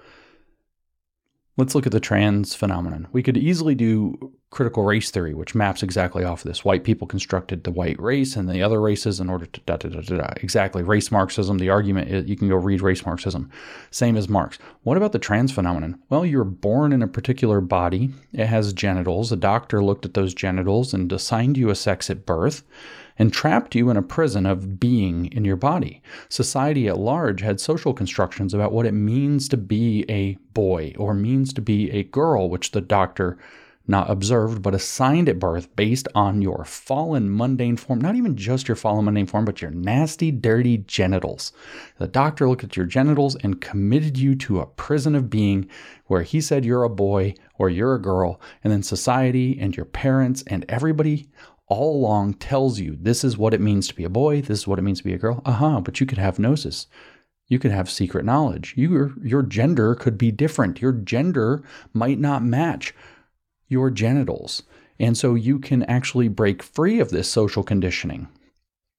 let's 1.56 1.74
look 1.74 1.86
at 1.86 1.92
the 1.92 2.00
trans 2.00 2.54
phenomenon. 2.54 3.08
We 3.12 3.22
could 3.22 3.36
easily 3.36 3.74
do 3.74 4.32
critical 4.50 4.84
race 4.84 5.10
theory, 5.10 5.34
which 5.34 5.54
maps 5.54 5.82
exactly 5.82 6.22
off 6.22 6.44
this. 6.44 6.64
White 6.64 6.84
people 6.84 7.08
constructed 7.08 7.64
the 7.64 7.72
white 7.72 8.00
race 8.00 8.36
and 8.36 8.48
the 8.48 8.62
other 8.62 8.80
races 8.80 9.18
in 9.18 9.28
order 9.28 9.46
to 9.46 9.60
da 9.62 9.76
da 9.76 9.88
da 9.88 10.00
da 10.00 10.16
da. 10.16 10.32
Exactly. 10.36 10.82
Race 10.82 11.10
Marxism, 11.10 11.58
the 11.58 11.70
argument 11.70 12.08
is 12.08 12.28
you 12.28 12.36
can 12.36 12.48
go 12.48 12.56
read 12.56 12.80
race 12.80 13.04
Marxism. 13.04 13.50
Same 13.90 14.16
as 14.16 14.28
Marx. 14.28 14.58
What 14.84 14.96
about 14.96 15.12
the 15.12 15.18
trans 15.18 15.50
phenomenon? 15.50 16.00
Well, 16.08 16.24
you're 16.24 16.44
born 16.44 16.92
in 16.92 17.02
a 17.02 17.08
particular 17.08 17.60
body, 17.60 18.10
it 18.32 18.46
has 18.46 18.72
genitals. 18.72 19.32
A 19.32 19.36
doctor 19.36 19.82
looked 19.82 20.04
at 20.04 20.14
those 20.14 20.34
genitals 20.34 20.94
and 20.94 21.12
assigned 21.12 21.58
you 21.58 21.68
a 21.70 21.74
sex 21.74 22.08
at 22.08 22.24
birth 22.24 22.62
and 23.18 23.32
trapped 23.32 23.74
you 23.74 23.90
in 23.90 23.96
a 23.96 24.02
prison 24.02 24.46
of 24.46 24.80
being 24.80 25.26
in 25.26 25.44
your 25.44 25.56
body. 25.56 26.02
Society 26.28 26.88
at 26.88 26.98
large 26.98 27.40
had 27.40 27.60
social 27.60 27.94
constructions 27.94 28.54
about 28.54 28.72
what 28.72 28.86
it 28.86 28.92
means 28.92 29.48
to 29.48 29.56
be 29.56 30.04
a 30.08 30.34
boy 30.52 30.92
or 30.98 31.14
means 31.14 31.52
to 31.52 31.60
be 31.60 31.90
a 31.90 32.04
girl, 32.04 32.48
which 32.48 32.72
the 32.72 32.80
doctor 32.80 33.38
not 33.86 34.08
observed, 34.08 34.62
but 34.62 34.74
assigned 34.74 35.28
at 35.28 35.38
birth 35.38 35.74
based 35.76 36.08
on 36.14 36.40
your 36.40 36.64
fallen 36.64 37.34
mundane 37.34 37.76
form, 37.76 38.00
not 38.00 38.14
even 38.14 38.36
just 38.36 38.66
your 38.66 38.76
fallen 38.76 39.04
mundane 39.04 39.26
form, 39.26 39.44
but 39.44 39.60
your 39.60 39.70
nasty, 39.70 40.30
dirty 40.30 40.78
genitals. 40.78 41.52
The 41.98 42.08
doctor 42.08 42.48
looked 42.48 42.64
at 42.64 42.76
your 42.76 42.86
genitals 42.86 43.36
and 43.36 43.60
committed 43.60 44.18
you 44.18 44.34
to 44.36 44.60
a 44.60 44.66
prison 44.66 45.14
of 45.14 45.28
being 45.28 45.68
where 46.06 46.22
he 46.22 46.40
said 46.40 46.64
you're 46.64 46.84
a 46.84 46.90
boy 46.90 47.34
or 47.58 47.68
you're 47.68 47.94
a 47.94 48.02
girl, 48.02 48.40
and 48.62 48.72
then 48.72 48.82
society 48.82 49.58
and 49.60 49.76
your 49.76 49.86
parents 49.86 50.42
and 50.46 50.64
everybody 50.68 51.28
all 51.66 51.96
along 51.96 52.34
tells 52.34 52.78
you 52.78 52.96
this 53.00 53.24
is 53.24 53.38
what 53.38 53.54
it 53.54 53.60
means 53.60 53.88
to 53.88 53.94
be 53.94 54.04
a 54.04 54.10
boy, 54.10 54.42
this 54.42 54.60
is 54.60 54.66
what 54.66 54.78
it 54.78 54.82
means 54.82 54.98
to 54.98 55.04
be 55.04 55.14
a 55.14 55.18
girl. 55.18 55.42
Aha, 55.44 55.66
uh-huh, 55.66 55.80
but 55.80 56.00
you 56.00 56.06
could 56.06 56.18
have 56.18 56.38
gnosis. 56.38 56.86
You 57.46 57.58
could 57.58 57.70
have 57.70 57.90
secret 57.90 58.24
knowledge. 58.24 58.74
Your, 58.76 59.12
your 59.22 59.42
gender 59.42 59.94
could 59.94 60.16
be 60.16 60.30
different. 60.30 60.80
Your 60.80 60.92
gender 60.92 61.62
might 61.92 62.18
not 62.18 62.42
match 62.42 62.94
your 63.68 63.90
genitals. 63.90 64.62
And 64.98 65.16
so 65.16 65.34
you 65.34 65.58
can 65.58 65.82
actually 65.84 66.28
break 66.28 66.62
free 66.62 67.00
of 67.00 67.10
this 67.10 67.28
social 67.28 67.62
conditioning. 67.62 68.28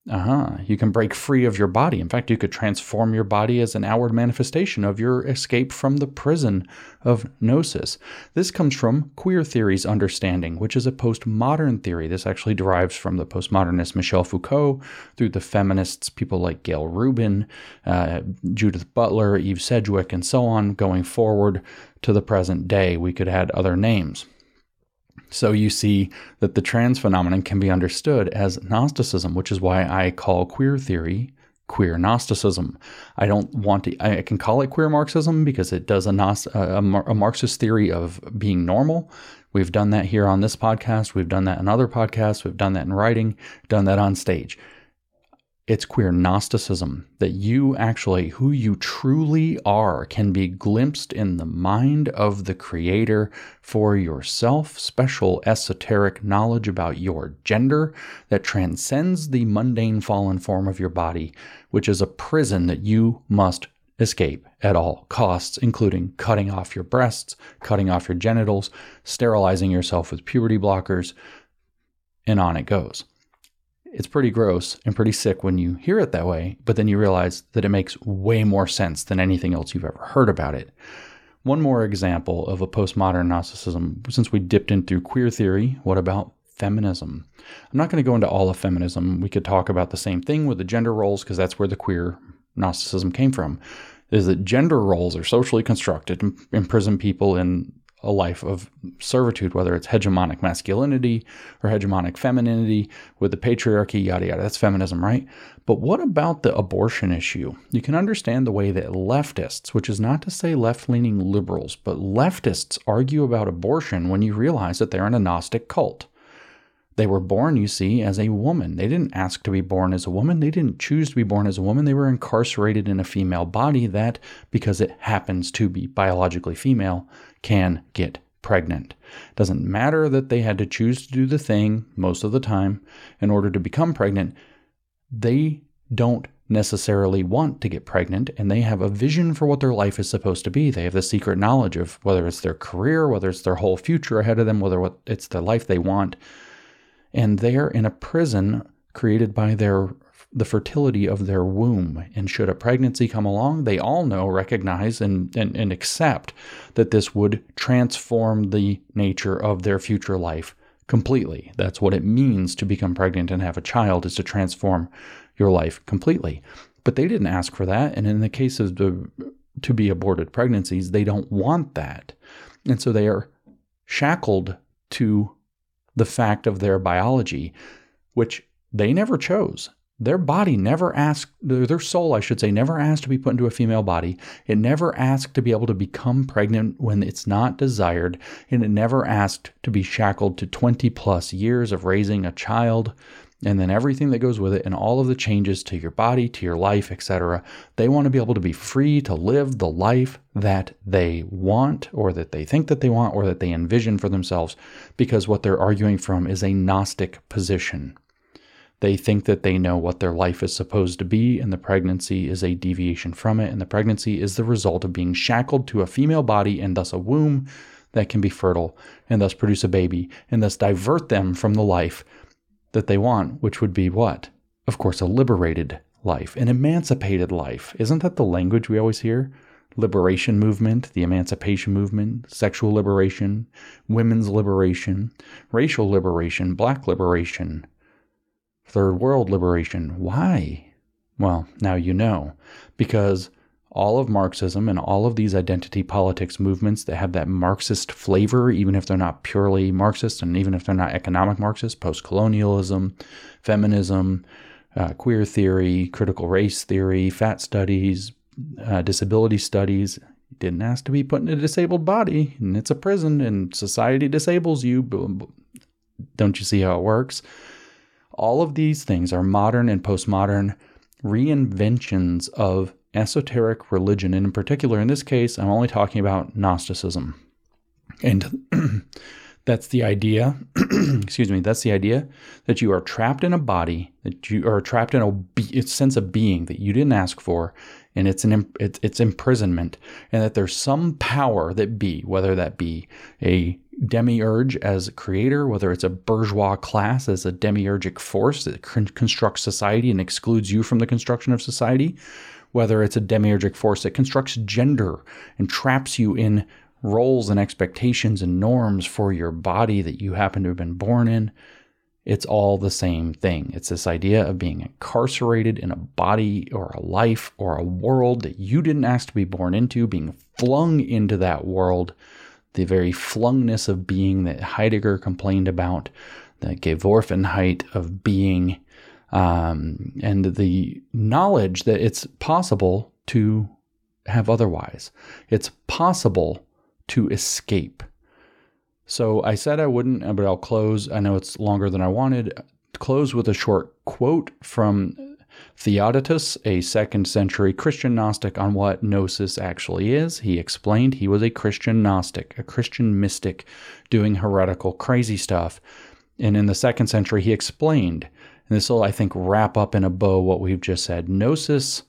Uh 0.07 0.19
huh. 0.19 0.49
You 0.67 0.77
can 0.77 0.91
break 0.91 1.15
free 1.15 1.45
of 1.45 1.57
your 1.57 1.67
body. 1.67 1.99
In 1.99 2.09
fact, 2.09 2.29
you 2.29 2.37
could 2.37 2.51
transform 2.51 3.15
your 3.15 3.23
body 3.23 3.59
as 3.59 3.73
an 3.73 3.83
outward 3.83 4.13
manifestation 4.13 4.83
of 4.83 4.99
your 4.99 5.25
escape 5.25 5.71
from 5.71 5.97
the 5.97 6.05
prison 6.05 6.67
of 7.01 7.27
gnosis. 7.41 7.97
This 8.35 8.51
comes 8.51 8.75
from 8.75 9.09
queer 9.15 9.43
theory's 9.43 9.83
understanding, 9.83 10.59
which 10.59 10.75
is 10.75 10.85
a 10.85 10.91
postmodern 10.91 11.81
theory. 11.81 12.07
This 12.07 12.27
actually 12.27 12.53
derives 12.53 12.95
from 12.95 13.17
the 13.17 13.25
postmodernist 13.25 13.95
Michel 13.95 14.23
Foucault 14.23 14.79
through 15.17 15.29
the 15.29 15.41
feminists, 15.41 16.07
people 16.07 16.37
like 16.37 16.61
Gayle 16.61 16.87
Rubin, 16.87 17.47
uh, 17.87 18.21
Judith 18.53 18.93
Butler, 18.93 19.37
Eve 19.37 19.61
Sedgwick, 19.61 20.13
and 20.13 20.23
so 20.23 20.45
on, 20.45 20.75
going 20.75 21.01
forward 21.01 21.63
to 22.03 22.13
the 22.13 22.21
present 22.21 22.67
day. 22.67 22.95
We 22.95 23.11
could 23.11 23.27
add 23.27 23.49
other 23.51 23.75
names. 23.75 24.27
So 25.29 25.51
you 25.51 25.69
see 25.69 26.09
that 26.39 26.55
the 26.55 26.61
trans 26.61 26.99
phenomenon 26.99 27.41
can 27.41 27.59
be 27.59 27.69
understood 27.69 28.29
as 28.29 28.61
Gnosticism, 28.63 29.35
which 29.35 29.51
is 29.51 29.59
why 29.59 29.85
I 29.85 30.11
call 30.11 30.45
queer 30.45 30.77
theory 30.77 31.33
queer 31.67 31.97
Gnosticism. 31.97 32.77
I 33.17 33.25
don't 33.25 33.53
want 33.53 33.85
to, 33.85 33.97
I 33.99 34.21
can 34.21 34.37
call 34.37 34.61
it 34.61 34.69
queer 34.69 34.89
Marxism 34.89 35.43
because 35.43 35.73
it 35.73 35.87
does 35.87 36.05
a, 36.05 36.11
a, 36.53 36.77
a 36.77 37.15
Marxist 37.15 37.59
theory 37.59 37.91
of 37.91 38.19
being 38.37 38.65
normal. 38.65 39.09
We've 39.53 39.71
done 39.71 39.89
that 39.91 40.05
here 40.05 40.27
on 40.27 40.41
this 40.41 40.55
podcast. 40.55 41.13
We've 41.13 41.29
done 41.29 41.45
that 41.45 41.59
in 41.59 41.67
other 41.67 41.87
podcasts. 41.87 42.43
We've 42.43 42.57
done 42.57 42.73
that 42.73 42.85
in 42.85 42.93
writing, 42.93 43.37
done 43.67 43.85
that 43.85 43.99
on 43.99 44.15
stage. 44.15 44.59
It's 45.67 45.83
queer 45.85 46.11
Gnosticism 46.11 47.07
that 47.17 47.31
you 47.31 47.75
actually, 47.75 48.29
who 48.29 48.51
you 48.51 48.75
truly 48.75 49.57
are, 49.65 50.05
can 50.05 50.31
be 50.31 50.47
glimpsed 50.47 51.11
in 51.11 51.37
the 51.37 51.45
mind 51.45 52.09
of 52.09 52.45
the 52.45 52.53
Creator 52.53 53.31
for 53.63 53.97
yourself, 53.97 54.77
special 54.77 55.41
esoteric 55.43 56.23
knowledge 56.23 56.67
about 56.67 56.99
your 56.99 57.33
gender 57.43 57.95
that 58.29 58.43
transcends 58.43 59.29
the 59.29 59.43
mundane 59.45 60.01
fallen 60.01 60.37
form 60.37 60.67
of 60.67 60.79
your 60.79 60.89
body, 60.89 61.33
which 61.71 61.89
is 61.89 61.99
a 61.99 62.05
prison 62.05 62.67
that 62.67 62.81
you 62.81 63.23
must 63.27 63.65
escape 63.97 64.45
at 64.61 64.75
all 64.75 65.07
costs, 65.09 65.57
including 65.57 66.13
cutting 66.17 66.51
off 66.51 66.75
your 66.75 66.83
breasts, 66.83 67.35
cutting 67.61 67.89
off 67.89 68.07
your 68.07 68.15
genitals, 68.15 68.69
sterilizing 69.03 69.71
yourself 69.71 70.11
with 70.11 70.25
puberty 70.25 70.59
blockers, 70.59 71.13
and 72.27 72.39
on 72.39 72.55
it 72.55 72.67
goes. 72.67 73.03
It's 73.97 74.07
pretty 74.07 74.29
gross 74.29 74.77
and 74.85 74.93
pretty 74.93 75.13
sick 75.13 75.41
when 75.41 75.57
you 75.57 75.75
hear 75.75 75.99
it 75.99 76.11
that 76.11 76.27
way, 76.27 76.57
but 76.65 76.75
then 76.75 76.89
you 76.89 76.97
realize 76.97 77.43
that 77.53 77.63
it 77.63 77.69
makes 77.69 77.99
way 78.01 78.43
more 78.43 78.67
sense 78.67 79.05
than 79.05 79.21
anything 79.21 79.53
else 79.53 79.73
you've 79.73 79.85
ever 79.85 79.97
heard 79.97 80.27
about 80.27 80.53
it. 80.53 80.71
One 81.43 81.61
more 81.61 81.85
example 81.85 82.45
of 82.47 82.59
a 82.59 82.67
postmodern 82.67 83.27
Gnosticism, 83.27 84.03
since 84.09 84.33
we 84.33 84.39
dipped 84.39 84.69
in 84.69 84.83
through 84.83 84.99
queer 84.99 85.29
theory, 85.29 85.79
what 85.83 85.97
about 85.97 86.33
feminism? 86.43 87.25
I'm 87.71 87.77
not 87.77 87.89
going 87.89 88.03
to 88.03 88.05
go 88.05 88.15
into 88.15 88.27
all 88.27 88.49
of 88.49 88.57
feminism. 88.57 89.21
We 89.21 89.29
could 89.29 89.45
talk 89.45 89.69
about 89.69 89.91
the 89.91 89.97
same 89.97 90.21
thing 90.21 90.45
with 90.45 90.57
the 90.57 90.65
gender 90.65 90.93
roles 90.93 91.23
because 91.23 91.37
that's 91.37 91.57
where 91.57 91.67
the 91.67 91.77
queer 91.77 92.19
Gnosticism 92.57 93.13
came 93.13 93.31
from. 93.31 93.61
Is 94.11 94.25
that 94.25 94.43
gender 94.43 94.81
roles 94.81 95.15
are 95.15 95.23
socially 95.23 95.63
constructed 95.63 96.21
and 96.21 96.37
imprison 96.51 96.97
people 96.97 97.37
in 97.37 97.71
a 98.05 98.11
life 98.11 98.43
of 98.43 98.69
servitude, 98.99 99.53
whether 99.53 99.75
it's 99.75 99.87
hegemonic 99.87 100.41
masculinity 100.41 101.25
or 101.63 101.69
hegemonic 101.69 102.17
femininity 102.17 102.89
with 103.19 103.31
the 103.31 103.37
patriarchy, 103.37 104.03
yada, 104.03 104.27
yada. 104.27 104.41
That's 104.41 104.57
feminism, 104.57 105.03
right? 105.03 105.27
But 105.65 105.79
what 105.79 105.99
about 105.99 106.43
the 106.43 106.55
abortion 106.55 107.11
issue? 107.11 107.55
You 107.71 107.81
can 107.81 107.95
understand 107.95 108.45
the 108.45 108.51
way 108.51 108.71
that 108.71 108.89
leftists, 108.89 109.69
which 109.69 109.89
is 109.89 109.99
not 109.99 110.21
to 110.21 110.31
say 110.31 110.53
left 110.53 110.87
leaning 110.87 111.19
liberals, 111.19 111.75
but 111.75 111.97
leftists 111.97 112.77
argue 112.85 113.23
about 113.23 113.47
abortion 113.47 114.09
when 114.09 114.21
you 114.21 114.33
realize 114.33 114.79
that 114.79 114.91
they're 114.91 115.07
in 115.07 115.15
a 115.15 115.19
Gnostic 115.19 115.67
cult. 115.67 116.05
They 116.97 117.07
were 117.07 117.19
born, 117.19 117.57
you 117.57 117.67
see, 117.67 118.01
as 118.01 118.19
a 118.19 118.29
woman. 118.29 118.77
They 118.77 118.87
didn't 118.87 119.15
ask 119.15 119.43
to 119.43 119.51
be 119.51 119.61
born 119.61 119.93
as 119.93 120.05
a 120.05 120.11
woman. 120.11 120.39
They 120.39 120.51
didn't 120.51 120.79
choose 120.79 121.09
to 121.09 121.15
be 121.15 121.23
born 121.23 121.45
as 121.45 121.57
a 121.57 121.61
woman. 121.61 121.85
They 121.85 121.93
were 121.93 122.07
incarcerated 122.07 122.87
in 122.87 122.99
a 122.99 123.03
female 123.03 123.45
body 123.45 123.85
that, 123.87 124.17
because 124.49 124.79
it 124.79 124.95
happens 124.99 125.51
to 125.51 125.67
be 125.67 125.87
biologically 125.87 126.55
female, 126.55 127.07
can 127.41 127.83
get 127.93 128.19
pregnant. 128.41 128.93
Doesn't 129.35 129.65
matter 129.65 130.07
that 130.07 130.29
they 130.29 130.41
had 130.41 130.57
to 130.59 130.65
choose 130.65 131.05
to 131.05 131.13
do 131.13 131.25
the 131.25 131.39
thing 131.39 131.85
most 131.95 132.23
of 132.23 132.31
the 132.31 132.39
time 132.39 132.81
in 133.19 133.29
order 133.29 133.49
to 133.49 133.59
become 133.59 133.93
pregnant. 133.93 134.35
They 135.11 135.61
don't 135.93 136.27
necessarily 136.47 137.23
want 137.23 137.59
to 137.59 137.69
get 137.69 137.85
pregnant 137.85 138.29
and 138.37 138.51
they 138.51 138.61
have 138.61 138.81
a 138.81 138.87
vision 138.87 139.33
for 139.33 139.47
what 139.47 139.61
their 139.61 139.73
life 139.73 139.97
is 139.97 140.07
supposed 140.07 140.43
to 140.43 140.51
be. 140.51 140.69
They 140.69 140.83
have 140.83 140.93
the 140.93 141.01
secret 141.01 141.39
knowledge 141.39 141.75
of 141.75 141.95
whether 142.03 142.27
it's 142.27 142.41
their 142.41 142.53
career, 142.53 143.07
whether 143.07 143.29
it's 143.29 143.41
their 143.41 143.55
whole 143.55 143.77
future 143.77 144.19
ahead 144.19 144.37
of 144.37 144.45
them, 144.45 144.59
whether 144.59 144.91
it's 145.07 145.27
the 145.27 145.41
life 145.41 145.65
they 145.65 145.79
want. 145.79 146.15
And 147.15 147.39
they're 147.39 147.69
in 147.69 147.85
a 147.85 147.89
prison 147.89 148.67
created 148.93 149.33
by 149.33 149.55
their 149.55 149.89
the 150.31 150.45
fertility 150.45 151.07
of 151.07 151.27
their 151.27 151.45
womb. 151.45 152.03
And 152.13 152.29
should 152.29 152.49
a 152.49 152.55
pregnancy 152.55 153.07
come 153.07 153.25
along, 153.25 153.63
they 153.63 153.79
all 153.79 154.05
know, 154.05 154.27
recognize, 154.27 154.99
and, 154.99 155.33
and, 155.37 155.55
and 155.55 155.71
accept 155.71 156.33
that 156.73 156.91
this 156.91 157.15
would 157.15 157.41
transform 157.55 158.49
the 158.49 158.81
nature 158.93 159.41
of 159.41 159.63
their 159.63 159.79
future 159.79 160.17
life 160.17 160.53
completely. 160.87 161.53
That's 161.55 161.81
what 161.81 161.93
it 161.93 162.03
means 162.03 162.53
to 162.55 162.65
become 162.65 162.93
pregnant 162.93 163.31
and 163.31 163.41
have 163.41 163.57
a 163.57 163.61
child, 163.61 164.05
is 164.05 164.15
to 164.15 164.23
transform 164.23 164.89
your 165.37 165.51
life 165.51 165.83
completely. 165.85 166.43
But 166.83 166.97
they 166.97 167.07
didn't 167.07 167.27
ask 167.27 167.55
for 167.55 167.65
that. 167.65 167.97
And 167.97 168.05
in 168.05 168.19
the 168.19 168.29
case 168.29 168.59
of 168.59 168.75
the 168.75 169.09
to 169.61 169.73
be 169.73 169.87
aborted 169.87 170.33
pregnancies, 170.33 170.91
they 170.91 171.05
don't 171.05 171.31
want 171.31 171.75
that. 171.75 172.11
And 172.67 172.81
so 172.81 172.91
they 172.91 173.07
are 173.07 173.29
shackled 173.85 174.57
to 174.91 175.34
the 175.95 176.05
fact 176.05 176.47
of 176.47 176.59
their 176.59 176.79
biology, 176.79 177.53
which 178.13 178.43
they 178.71 178.93
never 178.93 179.17
chose. 179.17 179.69
Their 179.97 180.17
body 180.17 180.57
never 180.57 180.93
asked, 180.93 181.31
their 181.41 181.79
soul, 181.79 182.13
I 182.13 182.19
should 182.19 182.41
say, 182.41 182.51
never 182.51 182.77
asked 182.77 183.03
to 183.03 183.09
be 183.09 183.17
put 183.17 183.31
into 183.31 183.45
a 183.45 183.51
female 183.51 183.83
body. 183.83 184.17
It 184.45 184.57
never 184.57 184.93
asked 184.97 185.35
to 185.35 185.41
be 185.41 185.51
able 185.51 185.67
to 185.67 185.73
become 185.73 186.25
pregnant 186.25 186.81
when 186.81 187.01
it's 187.01 187.25
not 187.25 187.57
desired. 187.57 188.17
And 188.51 188.61
it 188.61 188.67
never 188.67 189.07
asked 189.07 189.51
to 189.63 189.71
be 189.71 189.83
shackled 189.83 190.37
to 190.39 190.47
20 190.47 190.89
plus 190.89 191.31
years 191.31 191.71
of 191.71 191.85
raising 191.85 192.25
a 192.25 192.33
child 192.33 192.93
and 193.45 193.59
then 193.59 193.69
everything 193.69 194.09
that 194.09 194.19
goes 194.19 194.39
with 194.39 194.55
it 194.55 194.63
and 194.65 194.73
all 194.73 194.99
of 194.99 195.07
the 195.07 195.15
changes 195.15 195.63
to 195.63 195.77
your 195.77 195.91
body, 195.91 196.27
to 196.27 196.45
your 196.45 196.57
life, 196.57 196.91
etc. 196.91 197.43
They 197.75 197.87
want 197.87 198.05
to 198.05 198.09
be 198.09 198.17
able 198.17 198.33
to 198.33 198.41
be 198.41 198.51
free 198.51 199.01
to 199.01 199.13
live 199.13 199.59
the 199.59 199.69
life 199.69 200.19
that 200.33 200.75
they 200.85 201.23
want 201.29 201.87
or 201.93 202.11
that 202.11 202.31
they 202.31 202.43
think 202.43 202.67
that 202.67 202.81
they 202.81 202.89
want 202.89 203.15
or 203.15 203.25
that 203.27 203.39
they 203.39 203.53
envision 203.53 203.99
for 203.99 204.09
themselves 204.09 204.57
because 204.97 205.27
what 205.27 205.43
they're 205.43 205.59
arguing 205.59 205.99
from 205.99 206.25
is 206.25 206.43
a 206.43 206.53
gnostic 206.53 207.27
position. 207.29 207.95
They 208.79 208.97
think 208.97 209.25
that 209.25 209.43
they 209.43 209.57
know 209.57 209.77
what 209.77 209.99
their 209.99 210.11
life 210.11 210.43
is 210.43 210.53
supposed 210.53 210.99
to 210.99 211.05
be, 211.05 211.39
and 211.39 211.53
the 211.53 211.57
pregnancy 211.57 212.27
is 212.27 212.43
a 212.43 212.55
deviation 212.55 213.13
from 213.13 213.39
it, 213.39 213.49
and 213.49 213.61
the 213.61 213.65
pregnancy 213.65 214.21
is 214.21 214.35
the 214.35 214.43
result 214.43 214.83
of 214.83 214.91
being 214.91 215.13
shackled 215.13 215.65
to 215.69 215.81
a 215.81 215.87
female 215.87 216.23
body 216.23 216.59
and 216.59 216.75
thus 216.75 216.91
a 216.91 216.97
womb 216.97 217.47
that 217.93 218.09
can 218.09 218.19
be 218.19 218.29
fertile 218.29 218.77
and 219.09 219.21
thus 219.21 219.33
produce 219.33 219.63
a 219.63 219.69
baby 219.69 220.09
and 220.29 220.43
thus 220.43 220.57
divert 220.57 221.07
them 221.07 221.33
from 221.33 221.53
the 221.53 221.63
life 221.63 222.03
that 222.75 222.87
they 222.87 222.97
want, 222.97 223.41
which 223.41 223.61
would 223.61 223.73
be 223.73 223.89
what? 223.89 224.29
Of 224.67 224.77
course, 224.77 225.01
a 225.01 225.05
liberated 225.05 225.79
life, 226.03 226.35
an 226.35 226.49
emancipated 226.49 227.31
life. 227.31 227.73
Isn't 227.79 228.03
that 228.03 228.17
the 228.17 228.23
language 228.23 228.69
we 228.69 228.77
always 228.77 228.99
hear? 228.99 229.31
Liberation 229.77 230.39
movement, 230.39 230.91
the 230.93 231.01
emancipation 231.01 231.73
movement, 231.73 232.31
sexual 232.31 232.73
liberation, 232.73 233.47
women's 233.87 234.29
liberation, 234.29 235.11
racial 235.51 235.89
liberation, 235.89 236.53
black 236.53 236.85
liberation, 236.85 237.65
third 238.65 238.95
world 238.95 239.29
liberation. 239.29 239.97
Why? 239.97 240.73
Well, 241.17 241.47
now 241.61 241.75
you 241.75 241.93
know. 241.93 242.33
Because 242.77 243.29
all 243.75 243.99
of 243.99 244.07
Marxism 244.07 244.69
and 244.69 244.79
all 244.79 245.05
of 245.05 245.17
these 245.17 245.35
identity 245.35 245.83
politics 245.83 246.39
movements 246.39 246.85
that 246.85 246.95
have 246.95 247.11
that 247.11 247.27
Marxist 247.27 247.91
flavor, 247.91 248.49
even 248.49 248.73
if 248.73 248.85
they're 248.85 248.95
not 248.95 249.23
purely 249.23 249.69
Marxist 249.69 250.21
and 250.21 250.37
even 250.37 250.53
if 250.53 250.63
they're 250.63 250.73
not 250.73 250.93
economic 250.93 251.37
Marxist, 251.37 251.81
post 251.81 252.01
colonialism, 252.01 252.95
feminism, 253.41 254.25
uh, 254.77 254.93
queer 254.93 255.25
theory, 255.25 255.87
critical 255.87 256.29
race 256.29 256.63
theory, 256.63 257.09
fat 257.09 257.41
studies, 257.41 258.13
uh, 258.63 258.81
disability 258.81 259.37
studies. 259.37 259.99
Didn't 260.39 260.61
ask 260.61 260.85
to 260.85 260.91
be 260.91 261.03
put 261.03 261.21
in 261.21 261.27
a 261.27 261.35
disabled 261.35 261.83
body, 261.83 262.35
and 262.39 262.55
it's 262.55 262.71
a 262.71 262.75
prison, 262.75 263.19
and 263.19 263.53
society 263.53 264.07
disables 264.07 264.63
you. 264.63 264.83
Don't 266.15 266.39
you 266.39 266.45
see 266.45 266.61
how 266.61 266.77
it 266.77 266.83
works? 266.83 267.21
All 268.11 268.41
of 268.41 268.55
these 268.55 268.85
things 268.85 269.11
are 269.11 269.23
modern 269.23 269.67
and 269.67 269.83
postmodern 269.83 270.55
reinventions 271.03 272.29
of 272.33 272.73
esoteric 272.95 273.71
religion. 273.71 274.13
And 274.13 274.25
in 274.25 274.31
particular, 274.31 274.79
in 274.79 274.87
this 274.87 275.03
case, 275.03 275.37
I'm 275.37 275.49
only 275.49 275.67
talking 275.67 275.99
about 275.99 276.35
Gnosticism. 276.35 277.19
And 278.01 278.45
that's 279.45 279.67
the 279.67 279.83
idea, 279.83 280.35
excuse 281.01 281.29
me, 281.29 281.39
that's 281.39 281.61
the 281.61 281.71
idea 281.71 282.07
that 282.45 282.61
you 282.61 282.71
are 282.71 282.81
trapped 282.81 283.23
in 283.23 283.33
a 283.33 283.37
body, 283.37 283.93
that 284.03 284.29
you 284.29 284.47
are 284.47 284.61
trapped 284.61 284.93
in 284.93 285.01
a, 285.01 285.11
be- 285.11 285.61
sense 285.61 285.95
of 285.95 286.11
being 286.11 286.45
that 286.45 286.59
you 286.59 286.73
didn't 286.73 286.93
ask 286.93 287.21
for, 287.21 287.53
and 287.95 288.07
it's 288.07 288.23
an 288.23 288.51
it's, 288.59 288.79
it's 288.81 288.99
imprisonment, 288.99 289.77
and 290.11 290.21
that 290.21 290.33
there's 290.33 290.55
some 290.55 290.95
power 290.95 291.53
that 291.53 291.79
be, 291.79 292.01
whether 292.01 292.35
that 292.35 292.57
be 292.57 292.87
a 293.21 293.57
demiurge 293.85 294.57
as 294.57 294.89
creator, 294.95 295.47
whether 295.47 295.71
it's 295.71 295.83
a 295.83 295.89
bourgeois 295.89 296.55
class 296.55 297.07
as 297.07 297.25
a 297.25 297.31
demiurgic 297.31 297.99
force 297.99 298.45
that 298.45 298.61
constructs 298.61 299.41
society 299.41 299.91
and 299.91 300.01
excludes 300.01 300.51
you 300.51 300.63
from 300.63 300.79
the 300.79 300.87
construction 300.87 301.33
of 301.33 301.41
society, 301.41 301.95
whether 302.55 302.81
it's 302.81 302.95
a 302.95 303.01
demiurgic 303.01 303.53
force 303.53 303.83
that 303.83 303.91
constructs 303.91 304.35
gender 304.45 305.03
and 305.37 305.49
traps 305.49 305.99
you 305.99 306.15
in 306.15 306.47
roles 306.83 307.29
and 307.29 307.37
expectations 307.37 308.21
and 308.21 308.39
norms 308.39 308.85
for 308.85 309.11
your 309.11 309.29
body 309.29 309.81
that 309.81 310.01
you 310.01 310.13
happen 310.13 310.41
to 310.41 310.47
have 310.47 310.57
been 310.57 310.75
born 310.75 311.09
in. 311.09 311.29
It's 312.05 312.25
all 312.25 312.57
the 312.57 312.71
same 312.71 313.13
thing. 313.13 313.51
It's 313.53 313.67
this 313.67 313.85
idea 313.85 314.25
of 314.25 314.39
being 314.39 314.61
incarcerated 314.61 315.59
in 315.59 315.69
a 315.69 315.75
body 315.75 316.49
or 316.53 316.67
a 316.67 316.79
life 316.79 317.33
or 317.37 317.57
a 317.57 317.63
world 317.63 318.21
that 318.21 318.39
you 318.39 318.61
didn't 318.61 318.85
ask 318.85 319.09
to 319.09 319.13
be 319.13 319.25
born 319.25 319.53
into, 319.53 319.85
being 319.85 320.15
flung 320.39 320.79
into 320.79 321.17
that 321.17 321.45
world, 321.45 321.93
the 322.53 322.63
very 322.63 322.93
flungness 322.93 323.67
of 323.67 323.85
being 323.85 324.23
that 324.23 324.39
Heidegger 324.39 324.97
complained 324.97 325.49
about, 325.49 325.89
the 326.39 326.55
Geworfenheit 326.55 327.65
of 327.75 328.01
being 328.01 328.61
um, 329.11 329.93
and 330.01 330.35
the 330.35 330.81
knowledge 330.93 331.63
that 331.63 331.79
it's 331.79 332.05
possible 332.19 332.91
to 333.07 333.49
have 334.07 334.29
otherwise. 334.29 334.91
It's 335.29 335.51
possible 335.67 336.45
to 336.87 337.07
escape. 337.09 337.83
So 338.85 339.23
I 339.23 339.35
said 339.35 339.59
I 339.59 339.67
wouldn't, 339.67 340.15
but 340.15 340.25
I'll 340.25 340.37
close. 340.37 340.91
I 340.91 340.99
know 340.99 341.15
it's 341.15 341.39
longer 341.39 341.69
than 341.69 341.81
I 341.81 341.87
wanted. 341.87 342.33
Close 342.73 343.15
with 343.15 343.27
a 343.27 343.33
short 343.33 343.73
quote 343.85 344.31
from 344.43 345.17
Theodotus, 345.57 346.37
a 346.45 346.61
second 346.61 347.07
century 347.07 347.53
Christian 347.53 347.95
Gnostic, 347.95 348.37
on 348.37 348.53
what 348.53 348.83
Gnosis 348.83 349.37
actually 349.37 349.93
is. 349.93 350.19
He 350.19 350.37
explained 350.37 350.95
he 350.95 351.07
was 351.07 351.23
a 351.23 351.29
Christian 351.29 351.81
Gnostic, 351.81 352.35
a 352.37 352.43
Christian 352.43 352.99
mystic 352.99 353.45
doing 353.89 354.15
heretical, 354.15 354.73
crazy 354.73 355.17
stuff. 355.17 355.59
And 356.19 356.37
in 356.37 356.45
the 356.45 356.55
second 356.55 356.87
century, 356.87 357.21
he 357.21 357.31
explained 357.31 358.07
and 358.47 358.55
this 358.55 358.69
will, 358.69 358.83
I 358.83 358.91
think, 358.91 359.11
wrap 359.15 359.57
up 359.57 359.73
in 359.73 359.83
a 359.83 359.89
bow 359.89 360.19
what 360.19 360.39
we've 360.39 360.61
just 360.61 360.83
said. 360.83 361.09
Gnosis, 361.09 361.83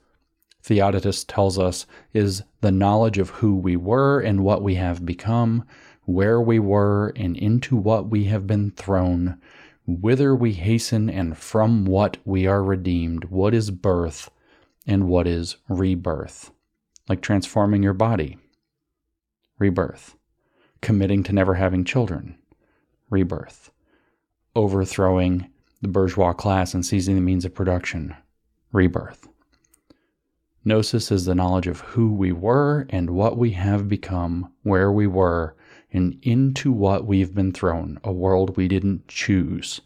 Theodotus 0.62 1.24
tells 1.24 1.58
us, 1.58 1.86
is 2.14 2.42
the 2.62 2.72
knowledge 2.72 3.18
of 3.18 3.30
who 3.30 3.54
we 3.54 3.76
were 3.76 4.20
and 4.20 4.42
what 4.42 4.62
we 4.62 4.76
have 4.76 5.04
become, 5.04 5.64
where 6.04 6.40
we 6.40 6.58
were 6.58 7.12
and 7.14 7.36
into 7.36 7.76
what 7.76 8.08
we 8.08 8.24
have 8.24 8.46
been 8.46 8.70
thrown, 8.70 9.38
whither 9.86 10.34
we 10.34 10.52
hasten 10.52 11.10
and 11.10 11.36
from 11.36 11.84
what 11.84 12.16
we 12.24 12.46
are 12.46 12.62
redeemed, 12.62 13.24
what 13.24 13.52
is 13.54 13.70
birth 13.70 14.30
and 14.86 15.08
what 15.08 15.26
is 15.26 15.56
rebirth. 15.68 16.50
Like 17.08 17.20
transforming 17.20 17.82
your 17.82 17.92
body, 17.92 18.38
rebirth, 19.58 20.16
committing 20.80 21.22
to 21.24 21.32
never 21.32 21.54
having 21.54 21.84
children, 21.84 22.38
rebirth, 23.10 23.70
overthrowing 24.56 25.50
the 25.86 25.92
bourgeois 25.92 26.32
class 26.32 26.74
and 26.74 26.84
seizing 26.84 27.14
the 27.14 27.20
means 27.20 27.44
of 27.44 27.54
production, 27.54 28.14
rebirth. 28.72 29.28
Gnosis 30.64 31.12
is 31.12 31.24
the 31.24 31.34
knowledge 31.34 31.68
of 31.68 31.80
who 31.80 32.12
we 32.12 32.32
were 32.32 32.86
and 32.90 33.10
what 33.10 33.38
we 33.38 33.52
have 33.52 33.88
become, 33.88 34.52
where 34.64 34.90
we 34.90 35.06
were, 35.06 35.54
and 35.92 36.18
into 36.22 36.72
what 36.72 37.06
we've 37.06 37.34
been 37.34 37.52
thrown, 37.52 38.00
a 38.02 38.10
world 38.10 38.56
we 38.56 38.66
didn't 38.66 39.06
choose, 39.06 39.80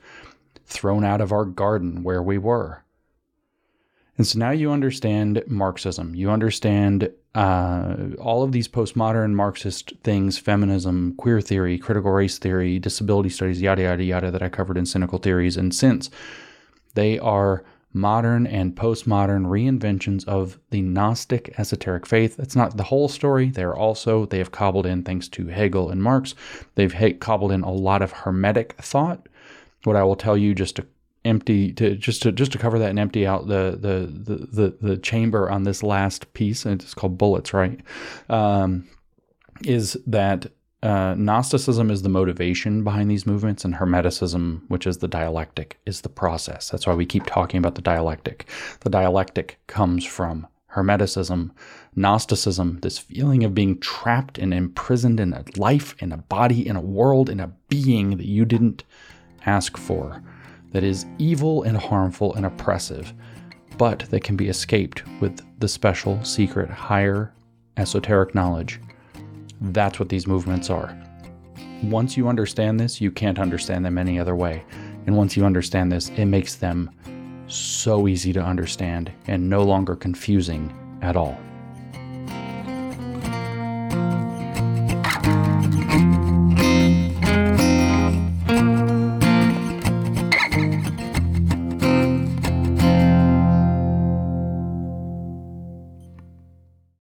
thrown 0.64 1.04
out 1.04 1.20
of 1.20 1.32
our 1.32 1.44
garden 1.44 2.02
where 2.02 2.22
we 2.22 2.38
were. 2.38 2.82
And 4.16 4.26
so 4.26 4.38
now 4.38 4.52
you 4.52 4.70
understand 4.70 5.42
Marxism. 5.46 6.14
You 6.14 6.30
understand 6.30 7.10
uh, 7.34 7.96
all 8.18 8.42
of 8.42 8.52
these 8.52 8.68
postmodern 8.68 9.32
Marxist 9.32 9.92
things 10.02 10.38
feminism, 10.38 11.14
queer 11.16 11.40
theory, 11.40 11.78
critical 11.78 12.10
race 12.10 12.38
theory, 12.38 12.78
disability 12.78 13.28
studies, 13.28 13.60
yada, 13.60 13.82
yada, 13.82 14.02
yada, 14.02 14.30
that 14.30 14.42
I 14.42 14.48
covered 14.48 14.76
in 14.76 14.86
Cynical 14.86 15.18
Theories. 15.18 15.56
And 15.56 15.74
since 15.74 16.10
they 16.94 17.18
are 17.18 17.64
modern 17.92 18.46
and 18.46 18.76
postmodern 18.76 19.46
reinventions 19.46 20.26
of 20.28 20.58
the 20.70 20.80
Gnostic 20.80 21.58
esoteric 21.58 22.06
faith. 22.06 22.36
That's 22.36 22.54
not 22.54 22.76
the 22.76 22.84
whole 22.84 23.08
story. 23.08 23.50
They're 23.50 23.74
also, 23.74 24.26
they 24.26 24.38
have 24.38 24.52
cobbled 24.52 24.86
in, 24.86 25.02
thanks 25.02 25.28
to 25.28 25.48
Hegel 25.48 25.90
and 25.90 26.02
Marx, 26.02 26.34
they've 26.76 27.18
cobbled 27.20 27.52
in 27.52 27.62
a 27.62 27.72
lot 27.72 28.02
of 28.02 28.12
Hermetic 28.12 28.74
thought. 28.74 29.28
What 29.84 29.96
I 29.96 30.04
will 30.04 30.16
tell 30.16 30.36
you 30.36 30.54
just 30.54 30.76
to 30.76 30.86
empty 31.24 31.72
to 31.72 31.96
just 31.96 32.22
to 32.22 32.32
just 32.32 32.52
to 32.52 32.58
cover 32.58 32.78
that 32.78 32.90
and 32.90 32.98
empty 32.98 33.26
out 33.26 33.46
the 33.46 33.76
the 33.78 34.06
the 34.06 34.46
the, 34.46 34.76
the 34.80 34.96
chamber 34.96 35.50
on 35.50 35.64
this 35.64 35.82
last 35.82 36.32
piece 36.32 36.64
and 36.64 36.82
it's 36.82 36.94
called 36.94 37.18
bullets 37.18 37.52
right 37.52 37.80
um, 38.30 38.88
is 39.64 39.98
that 40.06 40.46
uh, 40.82 41.14
Gnosticism 41.14 41.90
is 41.90 42.02
the 42.02 42.08
motivation 42.08 42.82
behind 42.84 43.10
these 43.10 43.26
movements, 43.26 43.66
and 43.66 43.74
Hermeticism, 43.74 44.62
which 44.68 44.86
is 44.86 44.96
the 44.96 45.08
dialectic, 45.08 45.78
is 45.84 46.00
the 46.00 46.08
process. 46.08 46.70
That's 46.70 46.86
why 46.86 46.94
we 46.94 47.04
keep 47.04 47.26
talking 47.26 47.58
about 47.58 47.74
the 47.74 47.82
dialectic. 47.82 48.48
The 48.80 48.88
dialectic 48.88 49.58
comes 49.66 50.06
from 50.06 50.46
Hermeticism, 50.74 51.50
Gnosticism, 51.96 52.78
this 52.80 52.98
feeling 52.98 53.44
of 53.44 53.54
being 53.54 53.78
trapped 53.80 54.38
and 54.38 54.54
imprisoned 54.54 55.20
in 55.20 55.34
a 55.34 55.44
life, 55.56 55.94
in 55.98 56.12
a 56.12 56.16
body, 56.16 56.66
in 56.66 56.76
a 56.76 56.80
world, 56.80 57.28
in 57.28 57.40
a 57.40 57.52
being 57.68 58.16
that 58.16 58.26
you 58.26 58.46
didn't 58.46 58.84
ask 59.44 59.76
for 59.76 60.22
that 60.72 60.84
is 60.84 61.06
evil 61.18 61.62
and 61.64 61.76
harmful 61.76 62.34
and 62.34 62.46
oppressive, 62.46 63.12
but 63.78 64.00
that 64.10 64.24
can 64.24 64.36
be 64.36 64.48
escaped 64.48 65.02
with 65.20 65.40
the 65.60 65.68
special, 65.68 66.22
secret, 66.24 66.70
higher, 66.70 67.32
esoteric 67.76 68.34
knowledge. 68.34 68.80
That's 69.60 69.98
what 69.98 70.08
these 70.08 70.26
movements 70.26 70.70
are. 70.70 70.96
Once 71.82 72.16
you 72.16 72.28
understand 72.28 72.78
this, 72.78 73.00
you 73.00 73.10
can't 73.10 73.38
understand 73.38 73.84
them 73.84 73.98
any 73.98 74.18
other 74.18 74.36
way. 74.36 74.64
And 75.06 75.16
once 75.16 75.36
you 75.36 75.44
understand 75.44 75.90
this, 75.90 76.10
it 76.10 76.26
makes 76.26 76.56
them 76.56 76.90
so 77.46 78.06
easy 78.06 78.32
to 78.32 78.40
understand 78.40 79.10
and 79.26 79.48
no 79.48 79.62
longer 79.62 79.96
confusing 79.96 80.72
at 81.02 81.16
all. 81.16 81.38